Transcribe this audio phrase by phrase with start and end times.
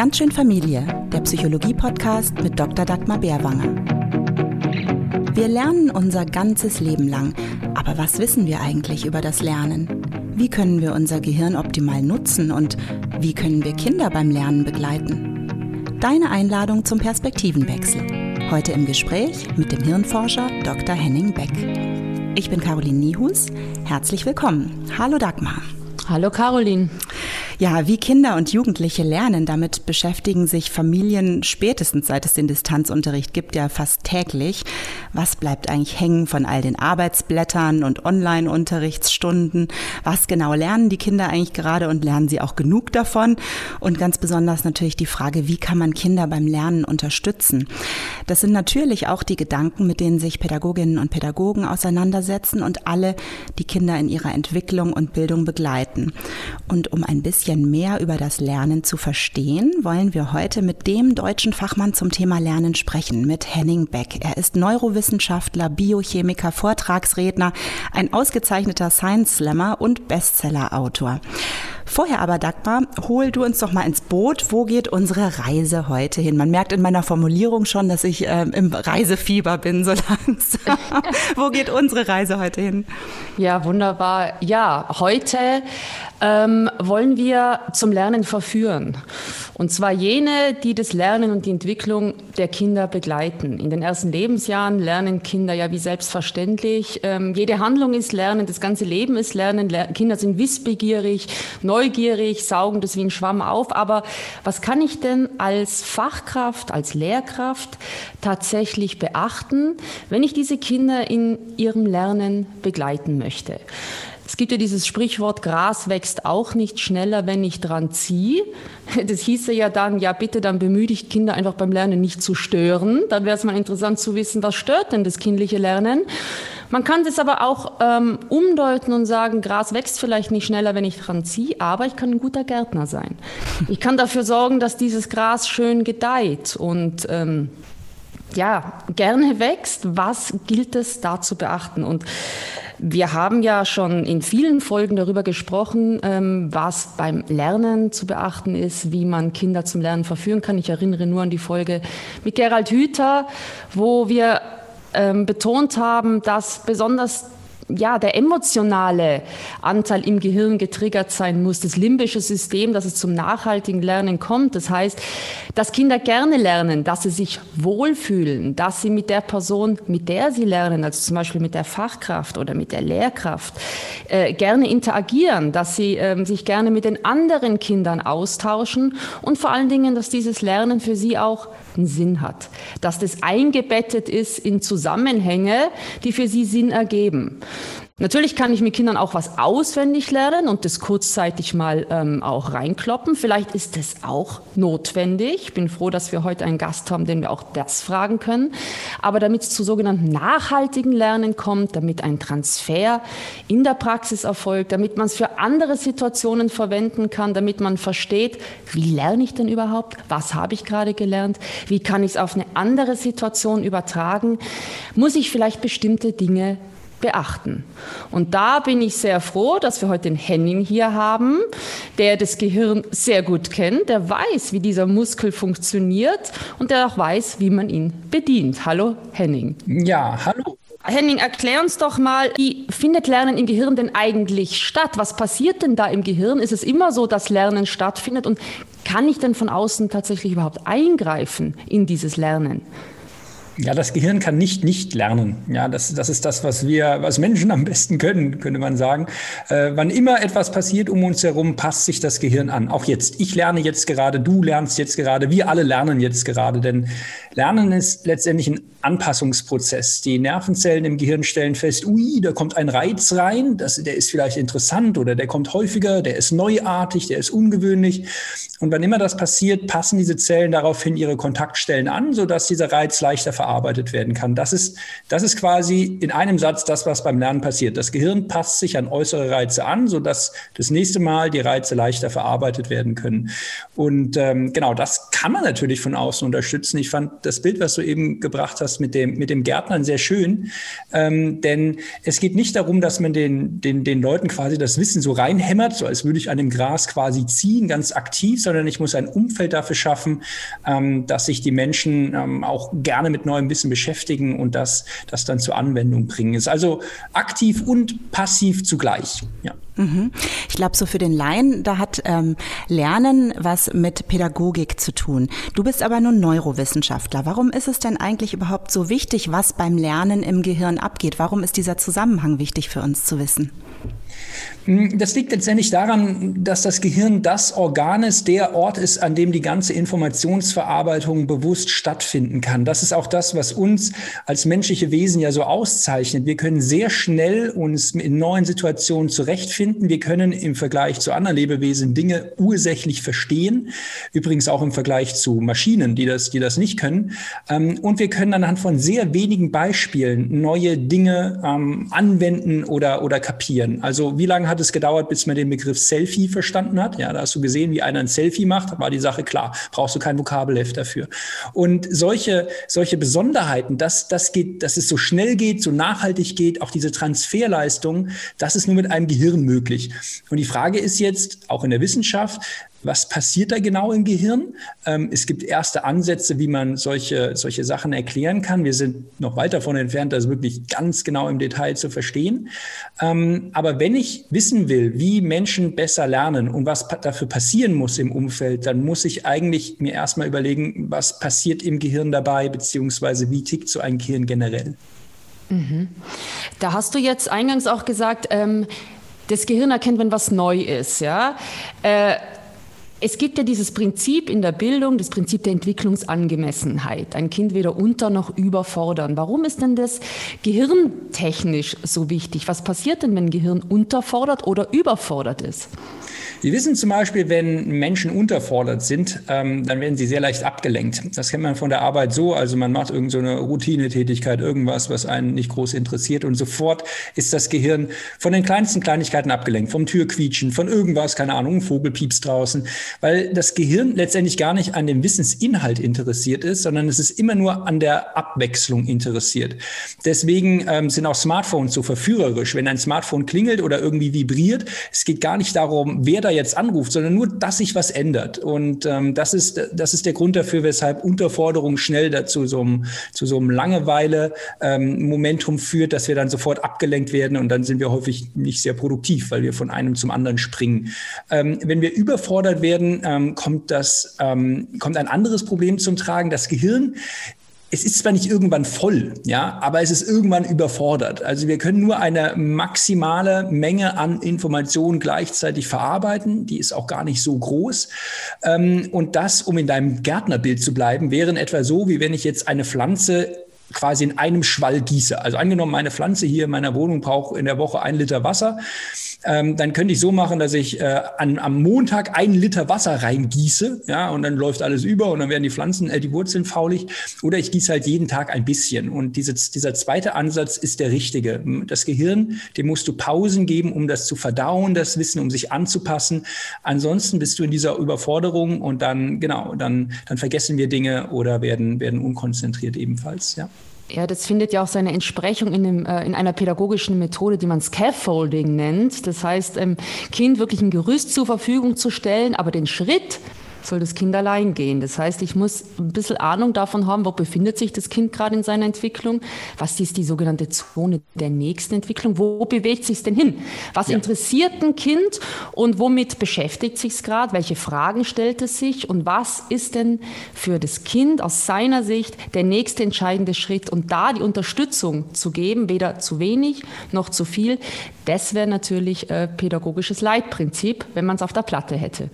[0.00, 2.86] Ganz schön Familie, der Psychologie-Podcast mit Dr.
[2.86, 3.74] Dagmar Bärwanger.
[5.34, 7.34] Wir lernen unser ganzes Leben lang,
[7.74, 10.02] aber was wissen wir eigentlich über das Lernen?
[10.34, 12.78] Wie können wir unser Gehirn optimal nutzen und
[13.20, 15.98] wie können wir Kinder beim Lernen begleiten?
[16.00, 18.00] Deine Einladung zum Perspektivenwechsel.
[18.50, 20.94] Heute im Gespräch mit dem Hirnforscher Dr.
[20.94, 21.52] Henning Beck.
[22.36, 23.48] Ich bin Caroline Niehus.
[23.84, 24.82] Herzlich willkommen.
[24.96, 25.60] Hallo Dagmar.
[26.08, 26.88] Hallo Caroline.
[27.60, 33.34] Ja, wie Kinder und Jugendliche lernen, damit beschäftigen sich Familien spätestens seit es den Distanzunterricht
[33.34, 34.64] gibt, ja fast täglich.
[35.12, 39.68] Was bleibt eigentlich hängen von all den Arbeitsblättern und Online-Unterrichtsstunden?
[40.04, 43.36] Was genau lernen die Kinder eigentlich gerade und lernen sie auch genug davon?
[43.78, 47.68] Und ganz besonders natürlich die Frage, wie kann man Kinder beim Lernen unterstützen?
[48.26, 53.16] Das sind natürlich auch die Gedanken, mit denen sich Pädagoginnen und Pädagogen auseinandersetzen und alle,
[53.58, 56.14] die Kinder in ihrer Entwicklung und Bildung begleiten.
[56.66, 60.86] Und um ein bisschen bisschen mehr über das Lernen zu verstehen, wollen wir heute mit
[60.86, 64.24] dem deutschen Fachmann zum Thema Lernen sprechen, mit Henning Beck.
[64.24, 67.52] Er ist Neurowissenschaftler, Biochemiker, Vortragsredner,
[67.90, 71.20] ein ausgezeichneter Science Slammer und Bestseller-Autor.
[71.92, 74.46] Vorher aber, Dagmar, hol du uns doch mal ins Boot.
[74.50, 76.36] Wo geht unsere Reise heute hin?
[76.36, 80.78] Man merkt in meiner Formulierung schon, dass ich ähm, im Reisefieber bin, so langsam.
[81.34, 82.86] Wo geht unsere Reise heute hin?
[83.38, 84.34] Ja, wunderbar.
[84.40, 85.36] Ja, heute
[86.20, 88.96] ähm, wollen wir zum Lernen verführen.
[89.54, 93.58] Und zwar jene, die das Lernen und die Entwicklung der Kinder begleiten.
[93.58, 97.00] In den ersten Lebensjahren lernen Kinder ja wie selbstverständlich.
[97.02, 99.68] Ähm, jede Handlung ist Lernen, das ganze Leben ist Lernen.
[99.68, 101.26] Ler Kinder sind wissbegierig,
[101.80, 103.74] neugierig, saugen das wie ein Schwamm auf.
[103.74, 104.02] Aber
[104.44, 107.70] was kann ich denn als Fachkraft, als Lehrkraft
[108.20, 109.76] tatsächlich beachten,
[110.08, 113.60] wenn ich diese Kinder in ihrem Lernen begleiten möchte?
[114.30, 118.44] Es gibt ja dieses Sprichwort, Gras wächst auch nicht schneller, wenn ich dran ziehe.
[119.04, 122.36] Das hieße ja dann, ja bitte, dann bemühe dich Kinder einfach beim Lernen nicht zu
[122.36, 123.02] stören.
[123.08, 126.02] Dann wäre es mal interessant zu wissen, was stört denn das kindliche Lernen?
[126.70, 130.84] Man kann das aber auch ähm, umdeuten und sagen, Gras wächst vielleicht nicht schneller, wenn
[130.84, 133.18] ich dran ziehe, aber ich kann ein guter Gärtner sein.
[133.66, 137.50] Ich kann dafür sorgen, dass dieses Gras schön gedeiht und ähm,
[138.36, 139.96] ja, gerne wächst.
[139.96, 141.82] Was gilt es da zu beachten?
[141.82, 142.04] Und
[142.82, 148.54] wir haben ja schon in vielen Folgen darüber gesprochen, ähm, was beim Lernen zu beachten
[148.54, 150.56] ist, wie man Kinder zum Lernen verführen kann.
[150.56, 151.82] Ich erinnere nur an die Folge
[152.24, 153.26] mit Gerald Hüther,
[153.74, 154.40] wo wir
[154.94, 157.26] ähm, betont haben, dass besonders
[157.76, 159.22] ja, der emotionale
[159.62, 164.54] Anteil im Gehirn getriggert sein muss, das limbische System, dass es zum nachhaltigen Lernen kommt.
[164.54, 165.00] Das heißt,
[165.54, 170.32] dass Kinder gerne lernen, dass sie sich wohlfühlen, dass sie mit der Person, mit der
[170.32, 173.54] sie lernen, also zum Beispiel mit der Fachkraft oder mit der Lehrkraft,
[174.08, 179.50] äh, gerne interagieren, dass sie äh, sich gerne mit den anderen Kindern austauschen und vor
[179.50, 181.48] allen Dingen, dass dieses Lernen für sie auch
[181.80, 182.48] einen Sinn hat,
[182.80, 185.70] dass das eingebettet ist in Zusammenhänge,
[186.04, 187.40] die für sie Sinn ergeben.
[188.00, 192.54] Natürlich kann ich mit Kindern auch was auswendig lernen und das kurzzeitig mal ähm, auch
[192.54, 193.14] reinkloppen.
[193.14, 195.34] Vielleicht ist das auch notwendig.
[195.42, 198.54] Ich bin froh, dass wir heute einen Gast haben, den wir auch das fragen können.
[199.02, 203.02] Aber damit es zu sogenannten nachhaltigen Lernen kommt, damit ein Transfer
[203.48, 208.38] in der Praxis erfolgt, damit man es für andere Situationen verwenden kann, damit man versteht,
[208.72, 209.98] wie lerne ich denn überhaupt?
[210.08, 211.38] Was habe ich gerade gelernt?
[211.66, 214.38] Wie kann ich es auf eine andere Situation übertragen?
[214.94, 216.56] Muss ich vielleicht bestimmte Dinge
[217.00, 217.64] beachten.
[218.10, 221.40] Und da bin ich sehr froh, dass wir heute den Henning hier haben,
[221.98, 226.98] der das Gehirn sehr gut kennt, der weiß, wie dieser Muskel funktioniert und der auch
[226.98, 228.66] weiß, wie man ihn bedient.
[228.66, 229.56] Hallo Henning.
[229.66, 230.56] Ja, hallo.
[230.82, 234.92] Henning, erklär uns doch mal, wie findet Lernen im Gehirn denn eigentlich statt?
[234.96, 236.38] Was passiert denn da im Gehirn?
[236.38, 238.26] Ist es immer so, dass Lernen stattfindet?
[238.26, 238.38] Und
[238.84, 242.62] kann ich denn von außen tatsächlich überhaupt eingreifen in dieses Lernen?
[243.56, 245.36] Ja, das Gehirn kann nicht nicht lernen.
[245.48, 249.06] Ja, das, das ist das, was wir als Menschen am besten können, könnte man sagen.
[249.48, 252.68] Äh, wann immer etwas passiert um uns herum, passt sich das Gehirn an.
[252.68, 253.20] Auch jetzt.
[253.20, 256.60] Ich lerne jetzt gerade, du lernst jetzt gerade, wir alle lernen jetzt gerade.
[256.60, 256.88] Denn
[257.34, 260.00] Lernen ist letztendlich ein Anpassungsprozess.
[260.00, 264.10] Die Nervenzellen im Gehirn stellen fest, ui, da kommt ein Reiz rein, das, der ist
[264.10, 268.06] vielleicht interessant oder der kommt häufiger, der ist neuartig, der ist ungewöhnlich.
[268.58, 273.00] Und wann immer das passiert, passen diese Zellen daraufhin ihre Kontaktstellen an, sodass dieser Reiz
[273.00, 274.34] leichter verarbeitet werden kann.
[274.34, 274.76] Das ist,
[275.08, 277.78] das ist quasi in einem Satz das, was beim Lernen passiert.
[277.78, 282.10] Das Gehirn passt sich an äußere Reize an, sodass das nächste Mal die Reize leichter
[282.10, 283.30] verarbeitet werden können.
[283.76, 286.76] Und ähm, genau, das kann man natürlich von außen unterstützen.
[286.76, 289.96] Ich fand das Bild, was du eben gebracht hast mit dem, mit dem Gärtnern sehr
[289.96, 290.50] schön.
[290.92, 295.00] Ähm, denn es geht nicht darum, dass man den, den, den Leuten quasi das Wissen
[295.00, 298.80] so reinhämmert, so als würde ich an dem Gras quasi ziehen, ganz aktiv, sondern ich
[298.80, 300.24] muss ein Umfeld dafür schaffen,
[300.66, 305.24] ähm, dass sich die Menschen ähm, auch gerne mit neuem Wissen beschäftigen und das, das
[305.24, 306.34] dann zur Anwendung bringen.
[306.34, 306.82] Ist also
[307.12, 309.22] aktiv und passiv zugleich.
[309.42, 309.54] Ja.
[309.76, 310.10] Mhm.
[310.48, 312.36] Ich glaube, so für den Laien, da hat ähm,
[312.68, 315.28] Lernen was mit Pädagogik zu tun.
[315.54, 317.24] Du bist aber nun Neurowissenschaftler.
[317.24, 321.18] Warum ist es denn eigentlich überhaupt so wichtig, was beim Lernen im Gehirn abgeht?
[321.18, 323.52] Warum ist dieser Zusammenhang wichtig für uns zu wissen?
[324.66, 329.14] Hm, das liegt letztendlich daran, dass das Gehirn das Organ ist, der Ort ist, an
[329.14, 332.66] dem die ganze Informationsverarbeitung bewusst stattfinden kann.
[332.66, 333.92] Das ist auch das, was uns
[334.26, 336.26] als menschliche Wesen ja so auszeichnet.
[336.26, 339.88] Wir können sehr schnell uns in neuen Situationen zurechtfinden.
[339.88, 343.70] Wir können im Vergleich zu anderen Lebewesen Dinge ursächlich verstehen.
[344.12, 347.12] Übrigens auch im Vergleich zu Maschinen, die das, die das nicht können.
[347.48, 353.20] Ähm, und wir können anhand von sehr wenigen Beispielen neue Dinge ähm, anwenden oder, oder
[353.20, 353.82] kapieren.
[353.82, 356.98] Also wie lange hat es gedauert, bis man den Begriff Selfie verstanden hat.
[356.98, 359.56] Ja, da hast du gesehen, wie einer ein Selfie macht, war die Sache klar.
[359.72, 361.08] Brauchst du kein Vokabelheft dafür.
[361.54, 366.60] Und solche, solche Besonderheiten, dass das geht, dass es so schnell geht, so nachhaltig geht,
[366.60, 369.90] auch diese Transferleistung, das ist nur mit einem Gehirn möglich.
[370.28, 372.42] Und die Frage ist jetzt, auch in der Wissenschaft,
[372.82, 374.54] was passiert da genau im Gehirn?
[374.86, 378.64] Ähm, es gibt erste Ansätze, wie man solche, solche Sachen erklären kann.
[378.64, 382.48] Wir sind noch weit davon entfernt, das wirklich ganz genau im Detail zu verstehen.
[383.00, 387.98] Ähm, aber wenn ich wissen will, wie Menschen besser lernen und was dafür passieren muss
[387.98, 393.30] im Umfeld, dann muss ich eigentlich mir erstmal überlegen, was passiert im Gehirn dabei, beziehungsweise
[393.30, 394.76] wie tickt so ein Gehirn generell.
[395.50, 395.88] Mhm.
[396.60, 398.66] Da hast du jetzt eingangs auch gesagt, ähm,
[399.28, 401.36] das Gehirn erkennt, wenn was neu ist, ja.
[401.82, 402.14] Äh,
[403.00, 407.16] es gibt ja dieses Prinzip in der Bildung, das Prinzip der Entwicklungsangemessenheit.
[407.16, 409.16] Ein Kind weder unter noch überfordern.
[409.16, 410.00] Warum ist denn das
[410.42, 412.46] gehirntechnisch so wichtig?
[412.48, 415.68] Was passiert denn, wenn ein Gehirn unterfordert oder überfordert ist?
[416.42, 421.02] Wir wissen zum Beispiel, wenn Menschen unterfordert sind, ähm, dann werden sie sehr leicht abgelenkt.
[421.14, 422.32] Das kennt man von der Arbeit so.
[422.32, 426.84] Also man macht irgendeine so Routinetätigkeit, irgendwas, was einen nicht groß interessiert und sofort
[427.14, 427.88] ist das Gehirn
[428.18, 432.66] von den kleinsten Kleinigkeiten abgelenkt, vom Türquietschen, von irgendwas, keine Ahnung, ein Vogel piepst draußen,
[433.02, 437.34] weil das Gehirn letztendlich gar nicht an dem Wissensinhalt interessiert ist, sondern es ist immer
[437.34, 439.56] nur an der Abwechslung interessiert.
[440.06, 442.54] Deswegen ähm, sind auch Smartphones so verführerisch.
[442.54, 446.36] Wenn ein Smartphone klingelt oder irgendwie vibriert, es geht gar nicht darum, wer da da
[446.36, 448.38] jetzt anruft, sondern nur, dass sich was ändert.
[448.38, 452.86] Und ähm, das, ist, das ist der Grund dafür, weshalb Unterforderung schnell dazu so einem,
[453.12, 457.80] zu so einem Langeweile-Momentum ähm, führt, dass wir dann sofort abgelenkt werden und dann sind
[457.80, 460.92] wir häufig nicht sehr produktiv, weil wir von einem zum anderen springen.
[461.30, 466.30] Ähm, wenn wir überfordert werden, ähm, kommt, das, ähm, kommt ein anderes Problem zum Tragen.
[466.30, 466.96] Das Gehirn
[467.72, 471.22] es ist zwar nicht irgendwann voll, ja, aber es ist irgendwann überfordert.
[471.22, 476.46] Also wir können nur eine maximale Menge an Informationen gleichzeitig verarbeiten.
[476.46, 477.88] Die ist auch gar nicht so groß.
[478.42, 482.24] Ähm, und das, um in deinem Gärtnerbild zu bleiben, wäre etwa so, wie wenn ich
[482.24, 485.22] jetzt eine Pflanze quasi in einem Schwall gieße.
[485.22, 488.58] Also angenommen, meine Pflanze hier in meiner Wohnung braucht in der Woche ein Liter Wasser
[489.24, 493.02] ähm, dann könnte ich so machen, dass ich äh, an, am Montag einen Liter Wasser
[493.02, 496.44] reingieße, ja, und dann läuft alles über und dann werden die Pflanzen, äh, die Wurzeln
[496.44, 496.86] faulig.
[497.22, 498.88] Oder ich gieße halt jeden Tag ein bisschen.
[498.88, 501.42] Und dieses, dieser zweite Ansatz ist der richtige.
[501.66, 505.52] Das Gehirn, dem musst du Pausen geben, um das zu verdauen, das Wissen, um sich
[505.52, 506.26] anzupassen.
[506.62, 511.42] Ansonsten bist du in dieser Überforderung und dann, genau, dann, dann vergessen wir Dinge oder
[511.42, 513.48] werden, werden unkonzentriert ebenfalls, ja.
[513.92, 517.46] Ja, das findet ja auch seine Entsprechung in, dem, äh, in einer pädagogischen Methode, die
[517.46, 519.06] man Scaffolding nennt.
[519.06, 519.76] Das heißt, ähm,
[520.12, 523.20] Kind wirklich ein Gerüst zur Verfügung zu stellen, aber den Schritt
[523.62, 524.80] soll das Kind allein gehen.
[524.80, 528.36] Das heißt, ich muss ein bisschen Ahnung davon haben, wo befindet sich das Kind gerade
[528.36, 529.20] in seiner Entwicklung,
[529.58, 533.38] was ist die sogenannte Zone der nächsten Entwicklung, wo bewegt sich es denn hin?
[533.74, 533.96] Was ja.
[533.96, 535.20] interessiert ein Kind
[535.52, 537.32] und womit beschäftigt sich es gerade?
[537.32, 540.00] Welche Fragen stellt es sich und was ist denn
[540.34, 545.30] für das Kind aus seiner Sicht der nächste entscheidende Schritt und da die Unterstützung zu
[545.30, 546.62] geben, weder zu wenig
[546.92, 547.58] noch zu viel,
[548.10, 552.10] Das wäre natürlich äh, pädagogisches Leitprinzip, wenn man es auf der Platte hätte.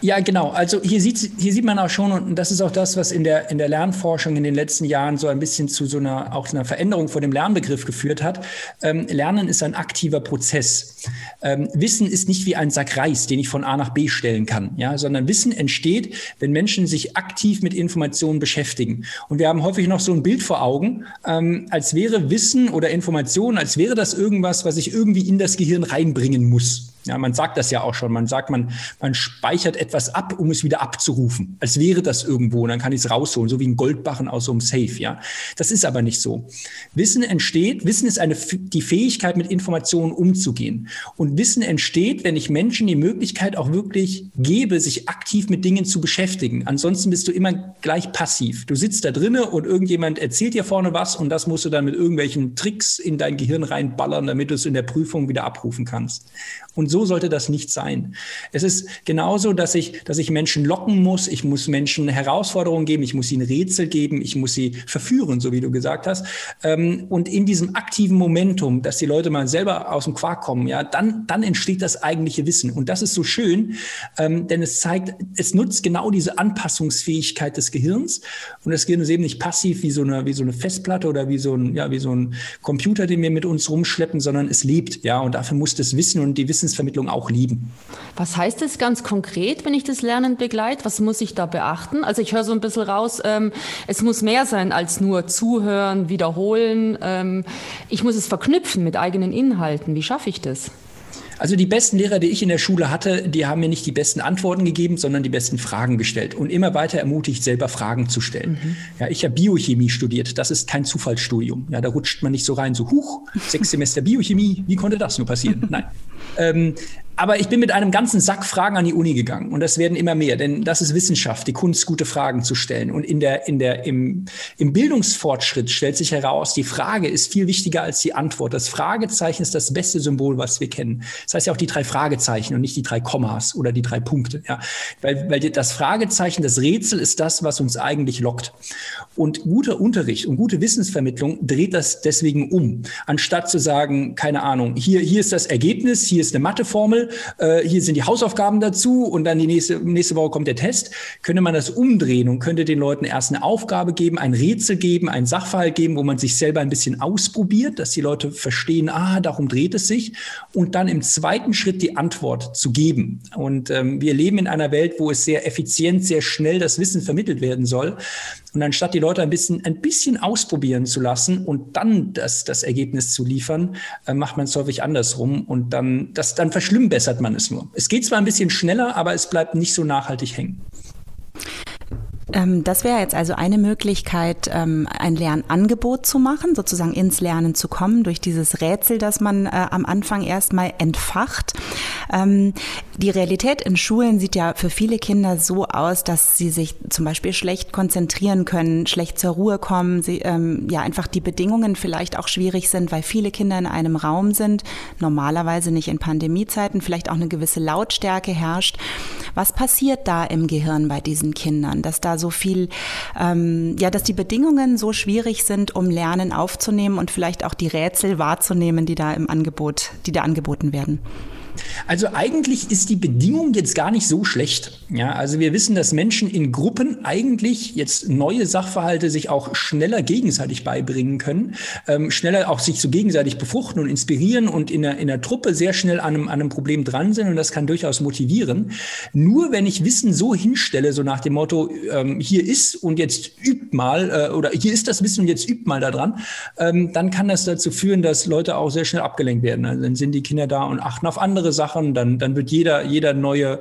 [0.00, 0.50] Ja, genau.
[0.50, 3.24] Also hier sieht, hier sieht man auch schon, und das ist auch das, was in
[3.24, 6.48] der, in der Lernforschung in den letzten Jahren so ein bisschen zu so einer, auch
[6.50, 8.44] einer Veränderung vor dem Lernbegriff geführt hat.
[8.80, 10.98] Ähm, Lernen ist ein aktiver Prozess.
[11.42, 14.46] Ähm, Wissen ist nicht wie ein Sack Reis, den ich von A nach B stellen
[14.46, 19.04] kann, ja, sondern Wissen entsteht, wenn Menschen sich aktiv mit Informationen beschäftigen.
[19.28, 22.90] Und wir haben häufig noch so ein Bild vor Augen, ähm, als wäre Wissen oder
[22.90, 26.89] Information, als wäre das irgendwas, was ich irgendwie in das Gehirn reinbringen muss.
[27.04, 28.12] Ja, man sagt das ja auch schon.
[28.12, 31.56] Man sagt, man, man speichert etwas ab, um es wieder abzurufen.
[31.60, 34.44] Als wäre das irgendwo und dann kann ich es rausholen, so wie ein Goldbarren aus
[34.44, 34.98] so einem Safe.
[34.98, 35.20] Ja,
[35.56, 36.46] das ist aber nicht so.
[36.94, 37.86] Wissen entsteht.
[37.86, 40.88] Wissen ist eine, die Fähigkeit, mit Informationen umzugehen.
[41.16, 45.84] Und Wissen entsteht, wenn ich Menschen die Möglichkeit auch wirklich gebe, sich aktiv mit Dingen
[45.84, 46.66] zu beschäftigen.
[46.66, 48.66] Ansonsten bist du immer gleich passiv.
[48.66, 51.86] Du sitzt da drinnen und irgendjemand erzählt dir vorne was und das musst du dann
[51.86, 55.84] mit irgendwelchen Tricks in dein Gehirn reinballern, damit du es in der Prüfung wieder abrufen
[55.84, 56.30] kannst.
[56.74, 58.14] Und so sollte das nicht sein.
[58.52, 61.28] Es ist genauso, dass ich, dass ich Menschen locken muss.
[61.28, 63.02] Ich muss Menschen Herausforderungen geben.
[63.02, 64.20] Ich muss ihnen Rätsel geben.
[64.20, 66.26] Ich muss sie verführen, so wie du gesagt hast.
[66.62, 70.66] Ähm, und in diesem aktiven Momentum, dass die Leute mal selber aus dem Quark kommen,
[70.66, 72.70] ja, dann, dann entsteht das eigentliche Wissen.
[72.70, 73.74] Und das ist so schön,
[74.18, 78.20] ähm, denn es zeigt, es nutzt genau diese Anpassungsfähigkeit des Gehirns.
[78.64, 81.28] Und das Gehirn ist eben nicht passiv wie so eine, wie so eine Festplatte oder
[81.28, 84.64] wie so ein, ja, wie so ein Computer, den wir mit uns rumschleppen, sondern es
[84.64, 85.20] lebt, ja.
[85.20, 87.70] Und dafür muss das Wissen und die Wissensvermittlung Entwicklung auch lieben.
[88.16, 90.84] Was heißt das ganz konkret, wenn ich das Lernen begleite?
[90.84, 92.04] Was muss ich da beachten?
[92.04, 93.52] Also ich höre so ein bisschen raus, ähm,
[93.86, 96.98] es muss mehr sein als nur zuhören, wiederholen.
[97.00, 97.44] Ähm,
[97.88, 99.94] ich muss es verknüpfen mit eigenen Inhalten.
[99.94, 100.70] Wie schaffe ich das?
[101.40, 103.92] Also die besten Lehrer, die ich in der Schule hatte, die haben mir nicht die
[103.92, 108.20] besten Antworten gegeben, sondern die besten Fragen gestellt und immer weiter ermutigt, selber Fragen zu
[108.20, 108.58] stellen.
[108.62, 108.76] Mhm.
[108.98, 110.36] Ja, ich habe Biochemie studiert.
[110.36, 111.66] Das ist kein Zufallsstudium.
[111.70, 114.64] Ja, da rutscht man nicht so rein, so huch, sechs Semester Biochemie.
[114.66, 115.66] Wie konnte das nur passieren?
[115.70, 115.84] Nein.
[116.40, 116.74] Ähm,
[117.20, 119.94] aber ich bin mit einem ganzen Sack Fragen an die Uni gegangen und das werden
[119.94, 122.90] immer mehr, denn das ist Wissenschaft, die Kunst, gute Fragen zu stellen.
[122.90, 124.24] Und in der, in der, im,
[124.56, 128.54] im Bildungsfortschritt stellt sich heraus, die Frage ist viel wichtiger als die Antwort.
[128.54, 131.02] Das Fragezeichen ist das beste Symbol, was wir kennen.
[131.24, 134.00] Das heißt ja auch die drei Fragezeichen und nicht die drei Kommas oder die drei
[134.00, 134.42] Punkte.
[134.48, 134.58] Ja.
[135.02, 138.54] Weil, weil das Fragezeichen, das Rätsel ist das, was uns eigentlich lockt.
[139.14, 142.80] Und guter Unterricht und gute Wissensvermittlung dreht das deswegen um.
[143.04, 147.60] Anstatt zu sagen, keine Ahnung, hier, hier ist das Ergebnis, hier ist eine Matheformel, äh,
[147.66, 150.90] hier sind die Hausaufgaben dazu und dann die nächste, nächste Woche kommt der Test,
[151.22, 155.08] könnte man das umdrehen und könnte den Leuten erst eine Aufgabe geben, ein Rätsel geben,
[155.08, 159.20] einen Sachverhalt geben, wo man sich selber ein bisschen ausprobiert, dass die Leute verstehen, ah,
[159.20, 160.12] darum dreht es sich
[160.52, 163.20] und dann im zweiten Schritt die Antwort zu geben.
[163.36, 167.02] Und ähm, wir leben in einer Welt, wo es sehr effizient, sehr schnell das Wissen
[167.02, 167.96] vermittelt werden soll.
[168.54, 172.62] Und anstatt die Leute ein bisschen, ein bisschen ausprobieren zu lassen und dann das, das
[172.62, 173.76] Ergebnis zu liefern,
[174.06, 177.68] äh, macht man es häufig andersrum und dann, das, dann verschlimmbessert man es nur.
[177.74, 180.60] Es geht zwar ein bisschen schneller, aber es bleibt nicht so nachhaltig hängen.
[182.32, 187.54] Ähm, das wäre jetzt also eine Möglichkeit, ähm, ein Lernangebot zu machen, sozusagen ins Lernen
[187.54, 191.52] zu kommen durch dieses Rätsel, das man äh, am Anfang erstmal entfacht.
[192.12, 192.54] Ähm,
[192.96, 197.04] die Realität in Schulen sieht ja für viele Kinder so aus, dass sie sich zum
[197.04, 202.28] Beispiel schlecht konzentrieren können, schlecht zur Ruhe kommen, sie, ja einfach die Bedingungen vielleicht auch
[202.28, 204.64] schwierig sind, weil viele Kinder in einem Raum sind,
[204.98, 208.76] normalerweise nicht in Pandemiezeiten, vielleicht auch eine gewisse Lautstärke herrscht.
[209.34, 212.68] Was passiert da im Gehirn bei diesen Kindern, dass da so viel,
[213.18, 217.68] ähm, ja, dass die Bedingungen so schwierig sind, um Lernen aufzunehmen und vielleicht auch die
[217.68, 221.00] Rätsel wahrzunehmen, die da im Angebot, die da angeboten werden?
[221.86, 224.80] Also eigentlich ist die Bedingung jetzt gar nicht so schlecht.
[224.90, 230.02] Ja, also wir wissen, dass Menschen in Gruppen eigentlich jetzt neue Sachverhalte sich auch schneller
[230.02, 231.54] gegenseitig beibringen können,
[231.86, 235.54] ähm, schneller auch sich so gegenseitig befruchten und inspirieren und in der, in der Truppe
[235.54, 238.72] sehr schnell an einem, an einem Problem dran sind und das kann durchaus motivieren.
[239.12, 243.32] Nur wenn ich Wissen so hinstelle, so nach dem Motto, ähm, hier ist und jetzt
[243.42, 246.18] übt mal äh, oder hier ist das Wissen und jetzt übt mal daran,
[246.58, 249.64] ähm, dann kann das dazu führen, dass Leute auch sehr schnell abgelenkt werden.
[249.64, 252.50] Also dann sind die Kinder da und achten auf andere andere Sachen, dann, dann wird
[252.50, 253.60] jeder, jeder neue,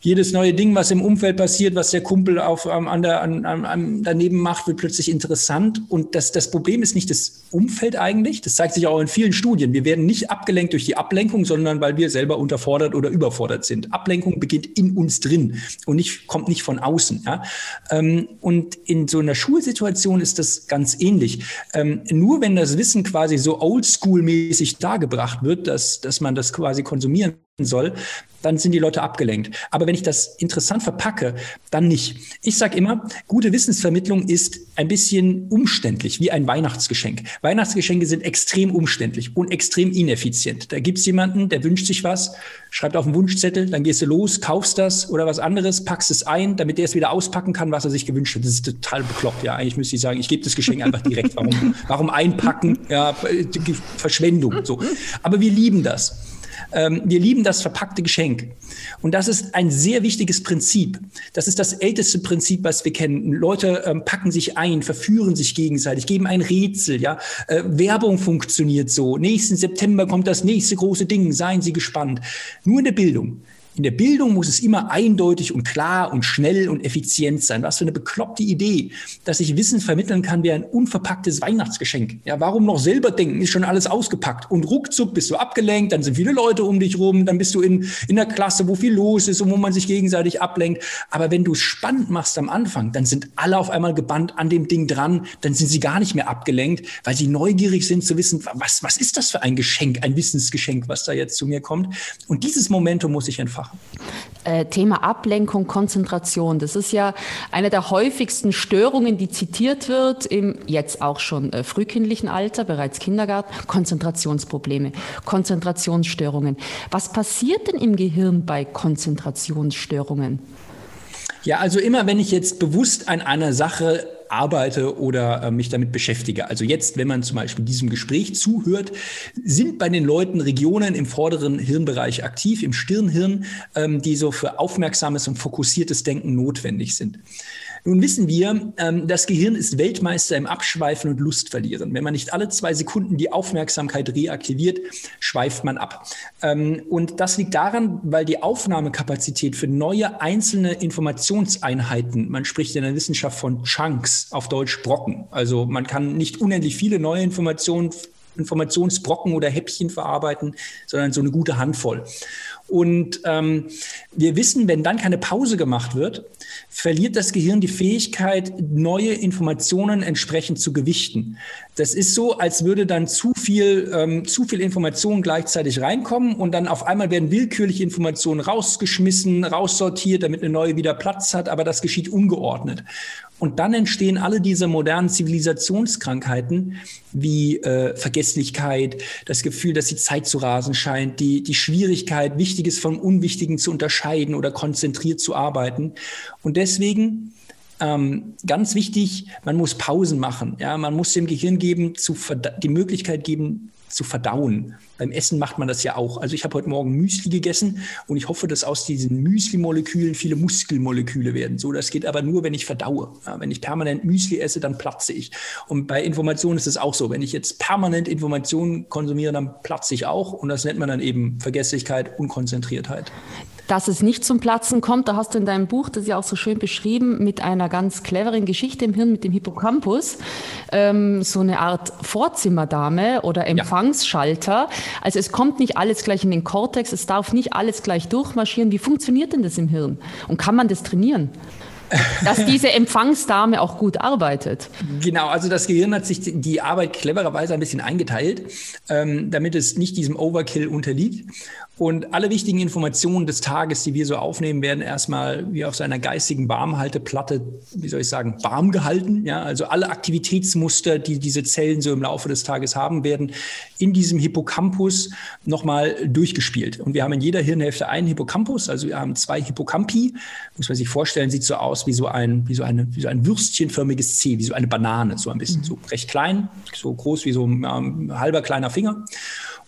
[0.00, 4.02] jedes neue Ding, was im Umfeld passiert, was der Kumpel auf, an der, an, an,
[4.02, 5.82] daneben macht, wird plötzlich interessant.
[5.90, 8.40] Und das, das Problem ist nicht das Umfeld eigentlich.
[8.40, 9.74] Das zeigt sich auch in vielen Studien.
[9.74, 13.92] Wir werden nicht abgelenkt durch die Ablenkung, sondern weil wir selber unterfordert oder überfordert sind.
[13.92, 17.24] Ablenkung beginnt in uns drin und nicht, kommt nicht von außen.
[17.26, 17.42] Ja?
[17.90, 21.44] Ähm, und in so einer Schulsituation ist das ganz ähnlich.
[21.74, 26.82] Ähm, nur wenn das Wissen quasi so oldschool-mäßig dargebracht wird, dass, dass man das quasi
[26.82, 27.94] konsumiert, informieren soll,
[28.42, 29.56] dann sind die Leute abgelenkt.
[29.70, 31.34] Aber wenn ich das interessant verpacke,
[31.70, 32.16] dann nicht.
[32.42, 37.22] Ich sage immer, gute Wissensvermittlung ist ein bisschen umständlich, wie ein Weihnachtsgeschenk.
[37.42, 40.70] Weihnachtsgeschenke sind extrem umständlich und extrem ineffizient.
[40.70, 42.36] Da gibt's jemanden, der wünscht sich was,
[42.70, 46.24] schreibt auf den Wunschzettel, dann gehst du los, kaufst das oder was anderes, packst es
[46.24, 48.44] ein, damit der es wieder auspacken kann, was er sich gewünscht hat.
[48.44, 49.42] Das ist total bekloppt.
[49.42, 51.34] Ja, eigentlich müsste ich sagen, ich gebe das Geschenk einfach direkt.
[51.34, 52.78] Warum, warum einpacken?
[52.88, 53.16] Ja,
[53.96, 54.64] Verschwendung.
[54.64, 54.80] So.
[55.22, 56.27] Aber wir lieben das.
[56.72, 58.50] Ähm, wir lieben das verpackte Geschenk.
[59.00, 60.98] Und das ist ein sehr wichtiges Prinzip.
[61.32, 63.32] Das ist das älteste Prinzip, was wir kennen.
[63.32, 67.00] Leute ähm, packen sich ein, verführen sich gegenseitig, geben ein Rätsel.
[67.00, 69.16] Ja, äh, Werbung funktioniert so.
[69.16, 71.32] Nächsten September kommt das nächste große Ding.
[71.32, 72.20] Seien Sie gespannt.
[72.64, 73.40] Nur in der Bildung
[73.78, 77.62] in der Bildung muss es immer eindeutig und klar und schnell und effizient sein.
[77.62, 78.90] Was für eine bekloppte Idee,
[79.24, 82.18] dass ich Wissen vermitteln kann wie ein unverpacktes Weihnachtsgeschenk.
[82.24, 83.40] Ja, warum noch selber denken?
[83.40, 84.50] Ist schon alles ausgepackt.
[84.50, 87.60] Und ruckzuck bist du abgelenkt, dann sind viele Leute um dich rum, dann bist du
[87.60, 90.82] in, in der Klasse, wo viel los ist und wo man sich gegenseitig ablenkt.
[91.10, 94.48] Aber wenn du es spannend machst am Anfang, dann sind alle auf einmal gebannt an
[94.48, 98.16] dem Ding dran, dann sind sie gar nicht mehr abgelenkt, weil sie neugierig sind zu
[98.16, 101.60] wissen, was, was ist das für ein Geschenk, ein Wissensgeschenk, was da jetzt zu mir
[101.60, 101.94] kommt.
[102.26, 103.78] Und dieses Momentum muss ich entfachen machen.
[104.44, 106.58] Äh, Thema Ablenkung, Konzentration.
[106.58, 107.14] Das ist ja
[107.50, 112.98] eine der häufigsten Störungen, die zitiert wird im jetzt auch schon äh, frühkindlichen Alter, bereits
[112.98, 113.52] Kindergarten.
[113.66, 114.92] Konzentrationsprobleme,
[115.24, 116.56] Konzentrationsstörungen.
[116.90, 120.38] Was passiert denn im Gehirn bei Konzentrationsstörungen?
[121.44, 125.92] Ja, also immer wenn ich jetzt bewusst an einer Sache arbeite oder äh, mich damit
[125.92, 126.48] beschäftige.
[126.48, 128.92] Also jetzt, wenn man zum Beispiel diesem Gespräch zuhört,
[129.42, 133.44] sind bei den Leuten Regionen im vorderen Hirnbereich aktiv, im Stirnhirn,
[133.74, 137.18] ähm, die so für aufmerksames und fokussiertes Denken notwendig sind.
[137.84, 141.94] Nun wissen wir, ähm, das Gehirn ist Weltmeister im Abschweifen und Lustverlieren.
[141.94, 144.80] Wenn man nicht alle zwei Sekunden die Aufmerksamkeit reaktiviert,
[145.20, 146.06] schweift man ab.
[146.42, 152.82] Ähm, und das liegt daran, weil die Aufnahmekapazität für neue einzelne Informationseinheiten, man spricht in
[152.82, 155.26] der Wissenschaft von Chunks, auf Deutsch Brocken.
[155.30, 157.90] Also man kann nicht unendlich viele neue Informationen
[158.38, 160.54] Informationsbrocken oder Häppchen verarbeiten,
[160.86, 162.04] sondern so eine gute Handvoll.
[162.68, 163.68] Und ähm,
[164.12, 166.24] wir wissen, wenn dann keine Pause gemacht wird,
[166.68, 171.38] verliert das Gehirn die Fähigkeit, neue Informationen entsprechend zu gewichten.
[171.76, 176.52] Das ist so, als würde dann zu viel, ähm, zu viel Informationen gleichzeitig reinkommen und
[176.52, 181.64] dann auf einmal werden willkürliche Informationen rausgeschmissen, raussortiert, damit eine neue wieder Platz hat, aber
[181.64, 182.84] das geschieht ungeordnet.
[183.38, 186.76] Und dann entstehen alle diese modernen Zivilisationskrankheiten
[187.12, 192.78] wie äh, Vergesslichkeit, das Gefühl, dass die Zeit zu rasen scheint, die, die Schwierigkeit, Wichtiges
[192.78, 195.92] vom Unwichtigen zu unterscheiden oder konzentriert zu arbeiten.
[196.42, 197.32] Und deswegen
[197.80, 200.56] ähm, ganz wichtig, man muss Pausen machen.
[200.58, 202.16] Ja, man muss dem Gehirn geben, zu
[202.62, 204.74] die Möglichkeit geben, zu verdauen.
[204.98, 206.18] Beim Essen macht man das ja auch.
[206.18, 210.36] Also ich habe heute Morgen Müsli gegessen und ich hoffe, dass aus diesen Müsli-Molekülen viele
[210.36, 211.58] Muskelmoleküle werden.
[211.58, 213.12] So, das geht aber nur, wenn ich verdaue.
[213.26, 215.30] Ja, wenn ich permanent Müsli esse, dann platze ich.
[215.68, 217.10] Und bei Informationen ist es auch so.
[217.10, 220.32] Wenn ich jetzt permanent Informationen konsumiere, dann platze ich auch.
[220.32, 223.12] Und das nennt man dann eben Vergesslichkeit, Unkonzentriertheit
[223.68, 225.06] dass es nicht zum Platzen kommt.
[225.06, 228.02] Da hast du in deinem Buch das ja auch so schön beschrieben mit einer ganz
[228.02, 230.18] cleveren Geschichte im Hirn mit dem Hippocampus.
[230.72, 234.68] Ähm, so eine Art Vorzimmerdame oder Empfangsschalter.
[235.02, 238.72] Also es kommt nicht alles gleich in den Kortex, es darf nicht alles gleich durchmarschieren.
[238.72, 239.98] Wie funktioniert denn das im Hirn?
[240.26, 241.30] Und kann man das trainieren?
[242.24, 244.68] dass diese Empfangsdame auch gut arbeitet.
[245.02, 248.42] Genau, also das Gehirn hat sich die Arbeit clevererweise ein bisschen eingeteilt,
[248.88, 251.30] ähm, damit es nicht diesem Overkill unterliegt.
[251.78, 256.00] Und alle wichtigen Informationen des Tages, die wir so aufnehmen, werden erstmal wie auf seiner
[256.00, 257.40] geistigen Barmhalteplatte,
[257.72, 259.24] wie soll ich sagen, warm gehalten.
[259.24, 263.30] Ja, also alle Aktivitätsmuster, die diese Zellen so im Laufe des Tages haben, werden
[263.78, 265.10] in diesem Hippocampus
[265.44, 266.80] nochmal durchgespielt.
[266.80, 270.14] Und wir haben in jeder Hirnhälfte einen Hippocampus, also wir haben zwei Hippocampi.
[270.56, 273.08] Muss man sich vorstellen, sieht so aus wie so ein, wie so eine, wie so
[273.08, 277.24] ein würstchenförmiges C, wie so eine Banane, so ein bisschen, so recht klein, so groß
[277.24, 279.04] wie so ein ähm, halber kleiner Finger.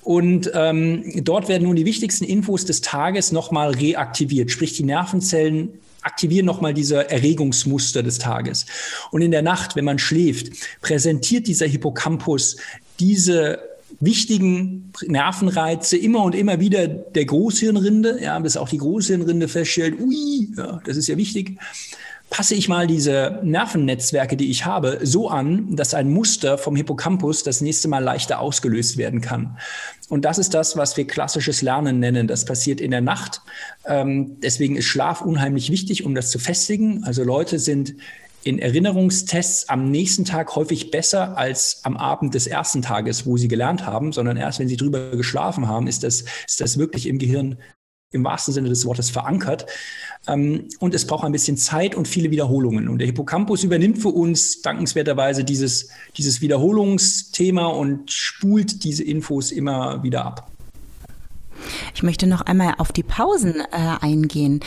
[0.03, 5.71] Und ähm, dort werden nun die wichtigsten Infos des Tages nochmal reaktiviert, sprich die Nervenzellen
[6.03, 8.65] aktivieren nochmal diese Erregungsmuster des Tages.
[9.11, 12.57] Und in der Nacht, wenn man schläft, präsentiert dieser Hippocampus
[12.99, 13.59] diese
[13.99, 20.49] wichtigen Nervenreize immer und immer wieder der Großhirnrinde, ja, bis auch die Großhirnrinde feststellt, ui,
[20.57, 21.59] ja, das ist ja wichtig
[22.31, 27.43] passe ich mal diese Nervennetzwerke, die ich habe, so an, dass ein Muster vom Hippocampus
[27.43, 29.59] das nächste Mal leichter ausgelöst werden kann.
[30.09, 32.29] Und das ist das, was wir klassisches Lernen nennen.
[32.29, 33.43] Das passiert in der Nacht.
[33.85, 37.03] Ähm, deswegen ist Schlaf unheimlich wichtig, um das zu festigen.
[37.05, 37.95] Also Leute sind
[38.43, 43.49] in Erinnerungstests am nächsten Tag häufig besser als am Abend des ersten Tages, wo sie
[43.49, 47.19] gelernt haben, sondern erst wenn sie drüber geschlafen haben, ist das, ist das wirklich im
[47.19, 47.59] Gehirn
[48.13, 49.67] im wahrsten Sinne des Wortes verankert.
[50.27, 52.89] Ähm, und es braucht ein bisschen Zeit und viele Wiederholungen.
[52.89, 60.03] Und der Hippocampus übernimmt für uns dankenswerterweise dieses, dieses Wiederholungsthema und spult diese Infos immer
[60.03, 60.51] wieder ab.
[61.95, 64.61] Ich möchte noch einmal auf die Pausen äh, eingehen,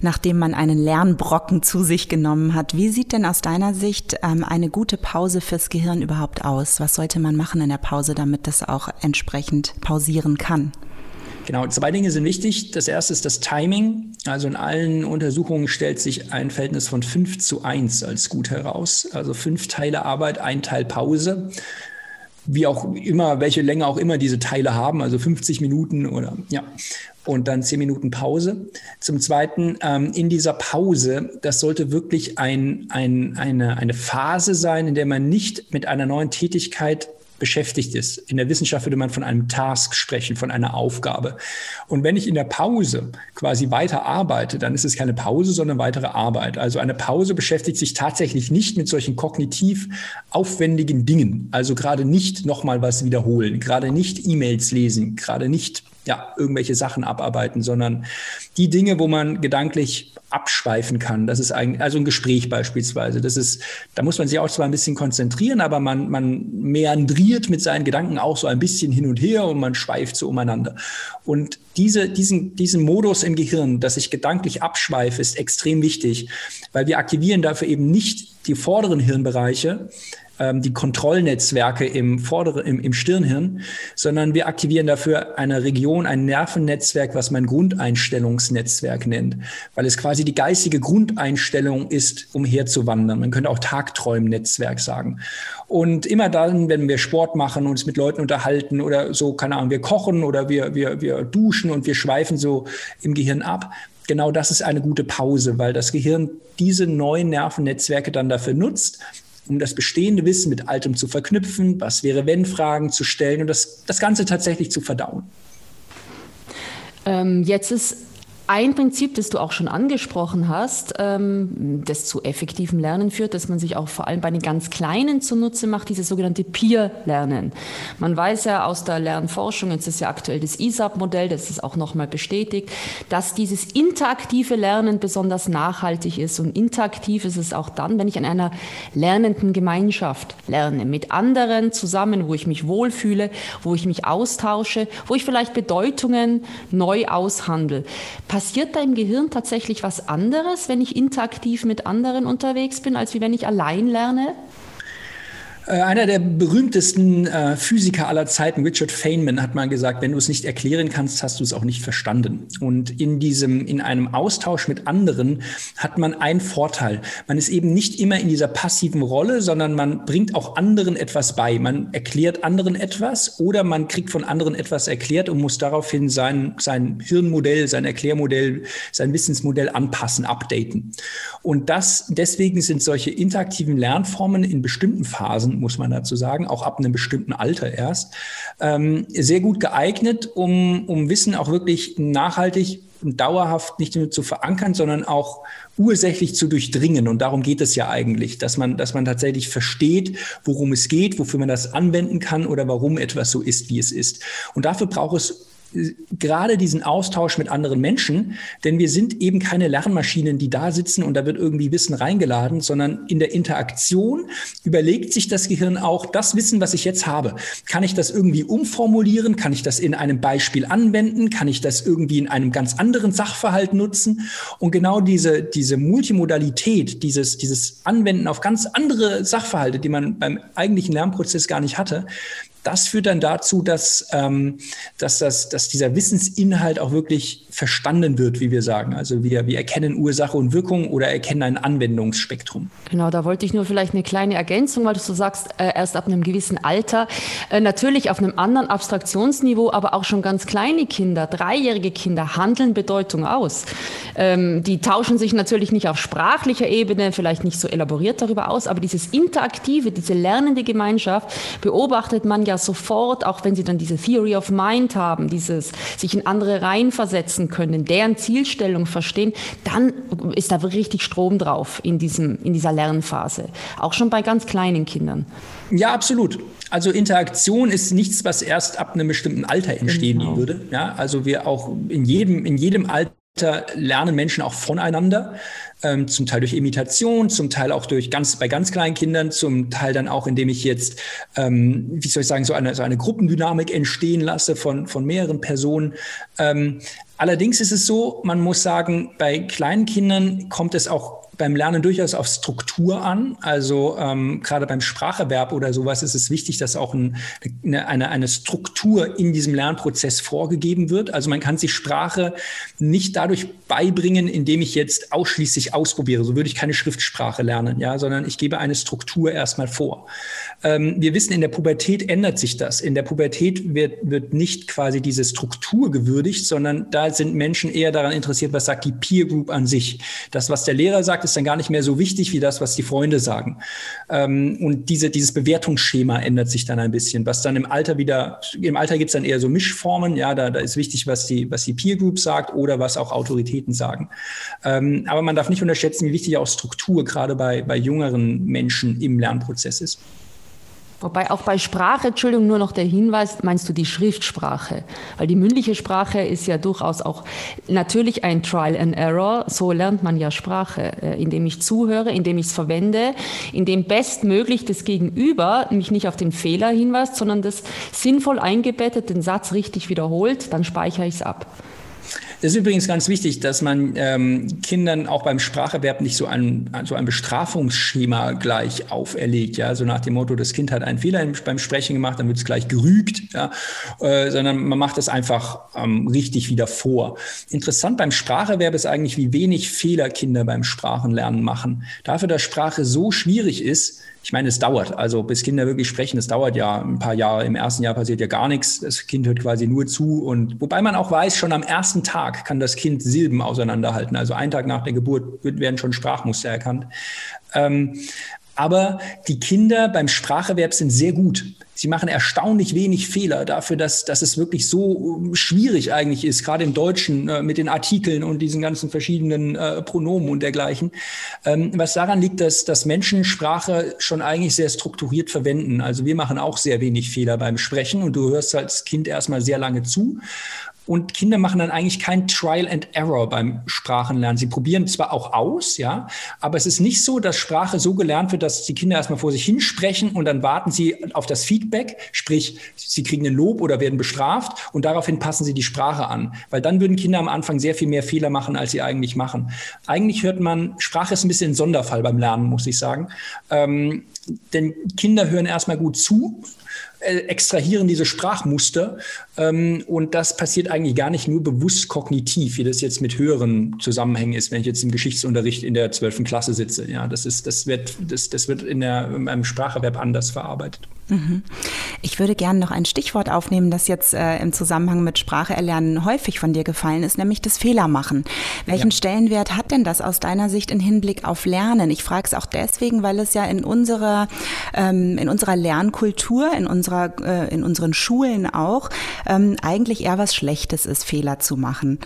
[0.00, 2.74] nachdem man einen Lernbrocken zu sich genommen hat.
[2.74, 6.80] Wie sieht denn aus deiner Sicht ähm, eine gute Pause fürs Gehirn überhaupt aus?
[6.80, 10.72] Was sollte man machen in der Pause, damit das auch entsprechend pausieren kann?
[11.48, 12.72] Genau, zwei Dinge sind wichtig.
[12.72, 14.12] Das erste ist das Timing.
[14.26, 19.08] Also in allen Untersuchungen stellt sich ein Verhältnis von 5 zu 1 als gut heraus.
[19.14, 21.48] Also fünf Teile Arbeit, ein Teil Pause.
[22.44, 26.64] Wie auch immer, welche Länge auch immer diese Teile haben, also 50 Minuten oder ja,
[27.24, 28.66] und dann 10 Minuten Pause.
[29.00, 34.86] Zum Zweiten, ähm, in dieser Pause, das sollte wirklich ein, ein, eine, eine Phase sein,
[34.86, 37.08] in der man nicht mit einer neuen Tätigkeit
[37.38, 38.18] beschäftigt ist.
[38.18, 41.36] In der Wissenschaft würde man von einem Task sprechen, von einer Aufgabe.
[41.88, 45.78] Und wenn ich in der Pause quasi weiter arbeite, dann ist es keine Pause, sondern
[45.78, 46.58] weitere Arbeit.
[46.58, 49.88] Also eine Pause beschäftigt sich tatsächlich nicht mit solchen kognitiv
[50.30, 51.48] aufwendigen Dingen.
[51.50, 57.04] Also gerade nicht nochmal was wiederholen, gerade nicht E-Mails lesen, gerade nicht ja, irgendwelche Sachen
[57.04, 58.06] abarbeiten, sondern
[58.56, 61.26] die Dinge, wo man gedanklich abschweifen kann.
[61.26, 63.20] Das ist eigentlich, also ein Gespräch beispielsweise.
[63.20, 63.62] Das ist,
[63.94, 67.84] da muss man sich auch zwar ein bisschen konzentrieren, aber man, man meandriert mit seinen
[67.84, 70.76] Gedanken auch so ein bisschen hin und her und man schweift so umeinander.
[71.26, 76.30] Und diese, diesen, diesen Modus im Gehirn, dass ich gedanklich abschweife, ist extrem wichtig,
[76.72, 79.90] weil wir aktivieren dafür eben nicht die vorderen Hirnbereiche,
[80.38, 83.62] ähm, die Kontrollnetzwerke im, vorderen, im, im Stirnhirn,
[83.94, 89.36] sondern wir aktivieren dafür eine Region, ein Nervennetzwerk, was man Grundeinstellungsnetzwerk nennt,
[89.74, 93.20] weil es quasi die geistige Grundeinstellung ist, umherzuwandern.
[93.20, 95.20] Man könnte auch Tagträumnetzwerk sagen.
[95.66, 99.70] Und immer dann, wenn wir Sport machen, uns mit Leuten unterhalten oder so, keine Ahnung,
[99.70, 102.66] wir kochen oder wir, wir, wir duschen und wir schweifen so
[103.02, 103.72] im Gehirn ab,
[104.06, 108.98] genau das ist eine gute Pause, weil das Gehirn diese neuen Nervennetzwerke dann dafür nutzt,
[109.48, 113.46] um das bestehende Wissen mit Altem zu verknüpfen, was wäre wenn Fragen zu stellen und
[113.46, 115.24] das, das Ganze tatsächlich zu verdauen.
[117.06, 117.96] Ähm, jetzt ist
[118.48, 123.48] ein Prinzip, das du auch schon angesprochen hast, ähm, das zu effektivem Lernen führt, dass
[123.48, 127.52] man sich auch vor allem bei den ganz Kleinen zunutze macht, dieses sogenannte Peer-Lernen.
[127.98, 131.76] Man weiß ja aus der Lernforschung, jetzt ist ja aktuell das ISAP-Modell, das ist auch
[131.76, 132.70] nochmal bestätigt,
[133.10, 136.40] dass dieses interaktive Lernen besonders nachhaltig ist.
[136.40, 138.50] Und interaktiv ist es auch dann, wenn ich in einer
[138.94, 143.28] lernenden Gemeinschaft lerne, mit anderen zusammen, wo ich mich wohlfühle,
[143.62, 147.84] wo ich mich austausche, wo ich vielleicht Bedeutungen neu aushandle
[148.38, 153.12] Passiert da im Gehirn tatsächlich was anderes, wenn ich interaktiv mit anderen unterwegs bin, als
[153.12, 154.32] wie wenn ich allein lerne?
[155.68, 160.18] Äh, einer der berühmtesten äh, Physiker aller Zeiten, Richard Feynman, hat mal gesagt, wenn du
[160.18, 162.48] es nicht erklären kannst, hast du es auch nicht verstanden.
[162.60, 165.42] Und in diesem, in einem Austausch mit anderen
[165.76, 167.02] hat man einen Vorteil.
[167.26, 171.36] Man ist eben nicht immer in dieser passiven Rolle, sondern man bringt auch anderen etwas
[171.36, 171.58] bei.
[171.58, 176.54] Man erklärt anderen etwas oder man kriegt von anderen etwas erklärt und muss daraufhin sein,
[176.58, 180.92] sein Hirnmodell, sein Erklärmodell, sein Wissensmodell anpassen, updaten.
[181.42, 186.62] Und das, deswegen sind solche interaktiven Lernformen in bestimmten Phasen muss man dazu sagen, auch
[186.62, 188.14] ab einem bestimmten Alter erst,
[188.60, 194.22] ähm, sehr gut geeignet, um, um Wissen auch wirklich nachhaltig und dauerhaft nicht nur zu
[194.22, 195.44] verankern, sondern auch
[195.76, 197.08] ursächlich zu durchdringen.
[197.08, 201.18] Und darum geht es ja eigentlich, dass man, dass man tatsächlich versteht, worum es geht,
[201.18, 204.22] wofür man das anwenden kann oder warum etwas so ist, wie es ist.
[204.54, 205.47] Und dafür braucht es
[206.18, 211.02] gerade diesen Austausch mit anderen Menschen, denn wir sind eben keine Lernmaschinen, die da sitzen
[211.02, 214.30] und da wird irgendwie Wissen reingeladen, sondern in der Interaktion
[214.64, 218.44] überlegt sich das Gehirn auch, das Wissen, was ich jetzt habe, kann ich das irgendwie
[218.44, 222.74] umformulieren, kann ich das in einem Beispiel anwenden, kann ich das irgendwie in einem ganz
[222.74, 224.28] anderen Sachverhalt nutzen?
[224.58, 230.40] Und genau diese, diese Multimodalität, dieses, dieses Anwenden auf ganz andere Sachverhalte, die man beim
[230.54, 232.06] eigentlichen Lernprozess gar nicht hatte,
[232.68, 234.58] das führt dann dazu, dass, ähm,
[234.98, 238.92] dass, das, dass dieser Wissensinhalt auch wirklich verstanden wird, wie wir sagen.
[238.92, 242.70] Also wir, wir erkennen Ursache und Wirkung oder erkennen ein Anwendungsspektrum.
[242.90, 245.96] Genau, da wollte ich nur vielleicht eine kleine Ergänzung, weil du so sagst, äh, erst
[245.96, 247.08] ab einem gewissen Alter,
[247.48, 252.74] äh, natürlich auf einem anderen Abstraktionsniveau, aber auch schon ganz kleine Kinder, dreijährige Kinder handeln
[252.74, 253.64] Bedeutung aus.
[254.14, 258.66] Ähm, die tauschen sich natürlich nicht auf sprachlicher Ebene, vielleicht nicht so elaboriert darüber aus,
[258.66, 261.30] aber dieses interaktive, diese lernende Gemeinschaft
[261.62, 265.72] beobachtet man ja da sofort, auch wenn sie dann diese Theory of Mind haben, dieses
[265.96, 269.32] sich in andere reinversetzen können, deren Zielstellung verstehen,
[269.64, 269.92] dann
[270.34, 273.48] ist da richtig Strom drauf in, diesem, in dieser Lernphase.
[273.78, 275.26] Auch schon bei ganz kleinen Kindern.
[275.70, 276.38] Ja, absolut.
[276.70, 280.36] Also Interaktion ist nichts, was erst ab einem bestimmten Alter entstehen genau.
[280.36, 280.60] würde.
[280.70, 285.34] Ja, also wir auch in jedem, in jedem Alter lernen Menschen auch voneinander,
[285.82, 289.70] ähm, zum Teil durch Imitation, zum Teil auch durch ganz bei ganz kleinen Kindern, zum
[289.70, 291.00] Teil dann auch, indem ich jetzt,
[291.36, 295.40] ähm, wie soll ich sagen, so eine, so eine Gruppendynamik entstehen lasse von, von mehreren
[295.40, 295.94] Personen.
[296.38, 296.80] Ähm,
[297.16, 301.80] allerdings ist es so, man muss sagen, bei kleinen Kindern kommt es auch beim Lernen
[301.80, 303.38] durchaus auf Struktur an.
[303.40, 307.16] Also ähm, gerade beim Spracherwerb oder sowas ist es wichtig, dass auch ein,
[307.64, 311.14] eine, eine Struktur in diesem Lernprozess vorgegeben wird.
[311.14, 312.34] Also man kann sich Sprache
[312.78, 316.24] nicht dadurch beibringen, indem ich jetzt ausschließlich ausprobiere.
[316.24, 320.06] So würde ich keine Schriftsprache lernen, ja, sondern ich gebe eine Struktur erstmal vor.
[320.64, 322.80] Ähm, wir wissen, in der Pubertät ändert sich das.
[322.80, 327.92] In der Pubertät wird, wird nicht quasi diese Struktur gewürdigt, sondern da sind Menschen eher
[327.92, 329.98] daran interessiert, was sagt die Peer Group an sich.
[330.30, 332.74] Das, was der Lehrer sagt, ist dann gar nicht mehr so wichtig wie das, was
[332.74, 333.58] die Freunde sagen.
[334.08, 338.40] Ähm, und diese, dieses Bewertungsschema ändert sich dann ein bisschen, was dann im Alter wieder,
[338.60, 341.50] im Alter gibt es dann eher so Mischformen, ja, da, da ist wichtig, was die,
[341.50, 343.12] was die Peer Group sagt oder was auch
[343.58, 344.08] Autoritäten sagen.
[344.64, 349.00] Ähm, aber man darf nicht unterschätzen, wie wichtig auch Struktur gerade bei, bei jüngeren Menschen
[349.00, 350.00] im Lernprozess ist.
[351.00, 354.82] Wobei auch bei Sprache, Entschuldigung, nur noch der Hinweis, meinst du die Schriftsprache?
[355.16, 357.22] Weil die mündliche Sprache ist ja durchaus auch
[357.68, 359.44] natürlich ein Trial and Error.
[359.46, 363.14] So lernt man ja Sprache, äh, indem ich zuhöre, indem ich es verwende,
[363.52, 369.22] indem bestmöglich das Gegenüber mich nicht auf den Fehler hinweist, sondern das sinnvoll eingebettet, den
[369.22, 371.46] Satz richtig wiederholt, dann speichere ich es ab.
[372.40, 376.70] Das ist übrigens ganz wichtig, dass man ähm, Kindern auch beim Spracherwerb nicht so ein,
[376.84, 381.26] so ein Bestrafungsschema gleich auferlegt, ja, so nach dem Motto, das Kind hat einen Fehler
[381.44, 383.50] beim Sprechen gemacht, dann wird es gleich gerügt, ja,
[384.00, 387.18] äh, sondern man macht es einfach ähm, richtig wieder vor.
[387.50, 391.82] Interessant beim Spracherwerb ist eigentlich, wie wenig Fehler Kinder beim Sprachenlernen machen.
[392.04, 394.94] Dafür, dass Sprache so schwierig ist, ich meine, es dauert.
[394.94, 397.46] Also bis Kinder wirklich sprechen, es dauert ja ein paar Jahre.
[397.46, 398.78] Im ersten Jahr passiert ja gar nichts.
[398.78, 400.22] Das Kind hört quasi nur zu.
[400.22, 404.18] Und wobei man auch weiß, schon am ersten Tag kann das Kind Silben auseinanderhalten.
[404.18, 406.88] Also einen Tag nach der Geburt werden schon Sprachmuster erkannt.
[407.54, 407.98] Ähm,
[408.58, 411.44] aber die Kinder beim Spracherwerb sind sehr gut.
[411.74, 416.44] Sie machen erstaunlich wenig Fehler dafür, dass, dass es wirklich so ähm, schwierig eigentlich ist,
[416.44, 420.90] gerade im Deutschen äh, mit den Artikeln und diesen ganzen verschiedenen äh, Pronomen und dergleichen.
[421.44, 425.80] Ähm, was daran liegt, dass, dass Menschen Sprache schon eigentlich sehr strukturiert verwenden.
[425.80, 429.40] Also wir machen auch sehr wenig Fehler beim Sprechen und du hörst als Kind erstmal
[429.40, 430.18] sehr lange zu
[430.88, 434.38] und Kinder machen dann eigentlich kein Trial and Error beim Sprachenlernen.
[434.38, 436.06] Sie probieren zwar auch aus, ja,
[436.40, 439.30] aber es ist nicht so, dass Sprache so gelernt wird, dass die Kinder erstmal vor
[439.30, 443.80] sich hinsprechen und dann warten sie auf das Feedback, sprich, sie kriegen ein Lob oder
[443.80, 446.32] werden bestraft und daraufhin passen sie die Sprache an.
[446.48, 449.50] Weil dann würden Kinder am Anfang sehr viel mehr Fehler machen, als sie eigentlich machen.
[449.86, 453.08] Eigentlich hört man, Sprache ist ein bisschen ein Sonderfall beim Lernen, muss ich sagen.
[453.50, 454.04] Ähm,
[454.52, 456.42] denn Kinder hören erstmal gut zu,
[457.00, 458.98] extrahieren diese Sprachmuster
[459.36, 463.78] ähm, und das passiert eigentlich gar nicht nur bewusst kognitiv, wie das jetzt mit höheren
[463.80, 466.24] Zusammenhängen ist, wenn ich jetzt im Geschichtsunterricht in der 12.
[466.24, 466.90] Klasse sitze.
[466.90, 470.88] Ja, das ist, das wird, das, das wird in, der, in einem Spracherwerb anders verarbeitet.
[472.02, 476.04] Ich würde gerne noch ein Stichwort aufnehmen, das jetzt äh, im Zusammenhang mit Sprache erlernen
[476.04, 478.24] häufig von dir gefallen ist, nämlich das Fehlermachen.
[478.66, 478.96] Welchen ja.
[478.96, 481.90] Stellenwert hat denn das aus deiner Sicht in Hinblick auf Lernen?
[481.90, 484.28] Ich frage es auch deswegen, weil es ja in unserer,
[484.74, 488.90] ähm, in unserer Lernkultur, in, unserer, äh, in unseren Schulen auch,
[489.26, 491.98] ähm, eigentlich eher was Schlechtes ist, Fehler zu machen.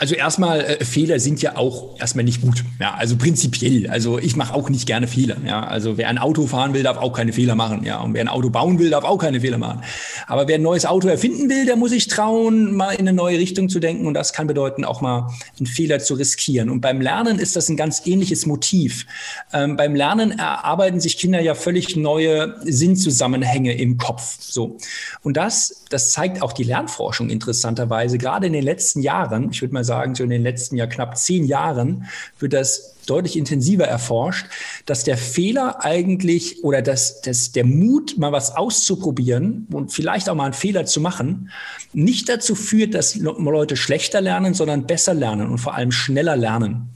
[0.00, 2.64] Also erstmal, äh, Fehler sind ja auch erstmal nicht gut.
[2.80, 3.86] Ja, also prinzipiell.
[3.90, 5.36] Also ich mache auch nicht gerne Fehler.
[5.46, 7.84] Ja, also wer ein Auto fahren will, darf auch keine Fehler machen.
[7.84, 9.82] Ja, und wer ein Auto bauen will, darf auch keine Fehler machen.
[10.26, 13.38] Aber wer ein neues Auto erfinden will, der muss sich trauen, mal in eine neue
[13.38, 14.06] Richtung zu denken.
[14.06, 16.70] Und das kann bedeuten, auch mal einen Fehler zu riskieren.
[16.70, 19.04] Und beim Lernen ist das ein ganz ähnliches Motiv.
[19.52, 24.38] Ähm, beim Lernen erarbeiten sich Kinder ja völlig neue Sinnzusammenhänge im Kopf.
[24.40, 24.78] So.
[25.22, 29.50] Und das, das zeigt auch die Lernforschung interessanterweise, gerade in den letzten Jahren.
[29.50, 32.06] Ich würde mal sagen, sagen, so in den letzten ja knapp zehn Jahren
[32.38, 34.46] wird das deutlich intensiver erforscht,
[34.86, 40.36] dass der Fehler eigentlich oder dass, dass der Mut, mal was auszuprobieren und vielleicht auch
[40.36, 41.50] mal einen Fehler zu machen,
[41.92, 46.90] nicht dazu führt, dass Leute schlechter lernen, sondern besser lernen und vor allem schneller lernen.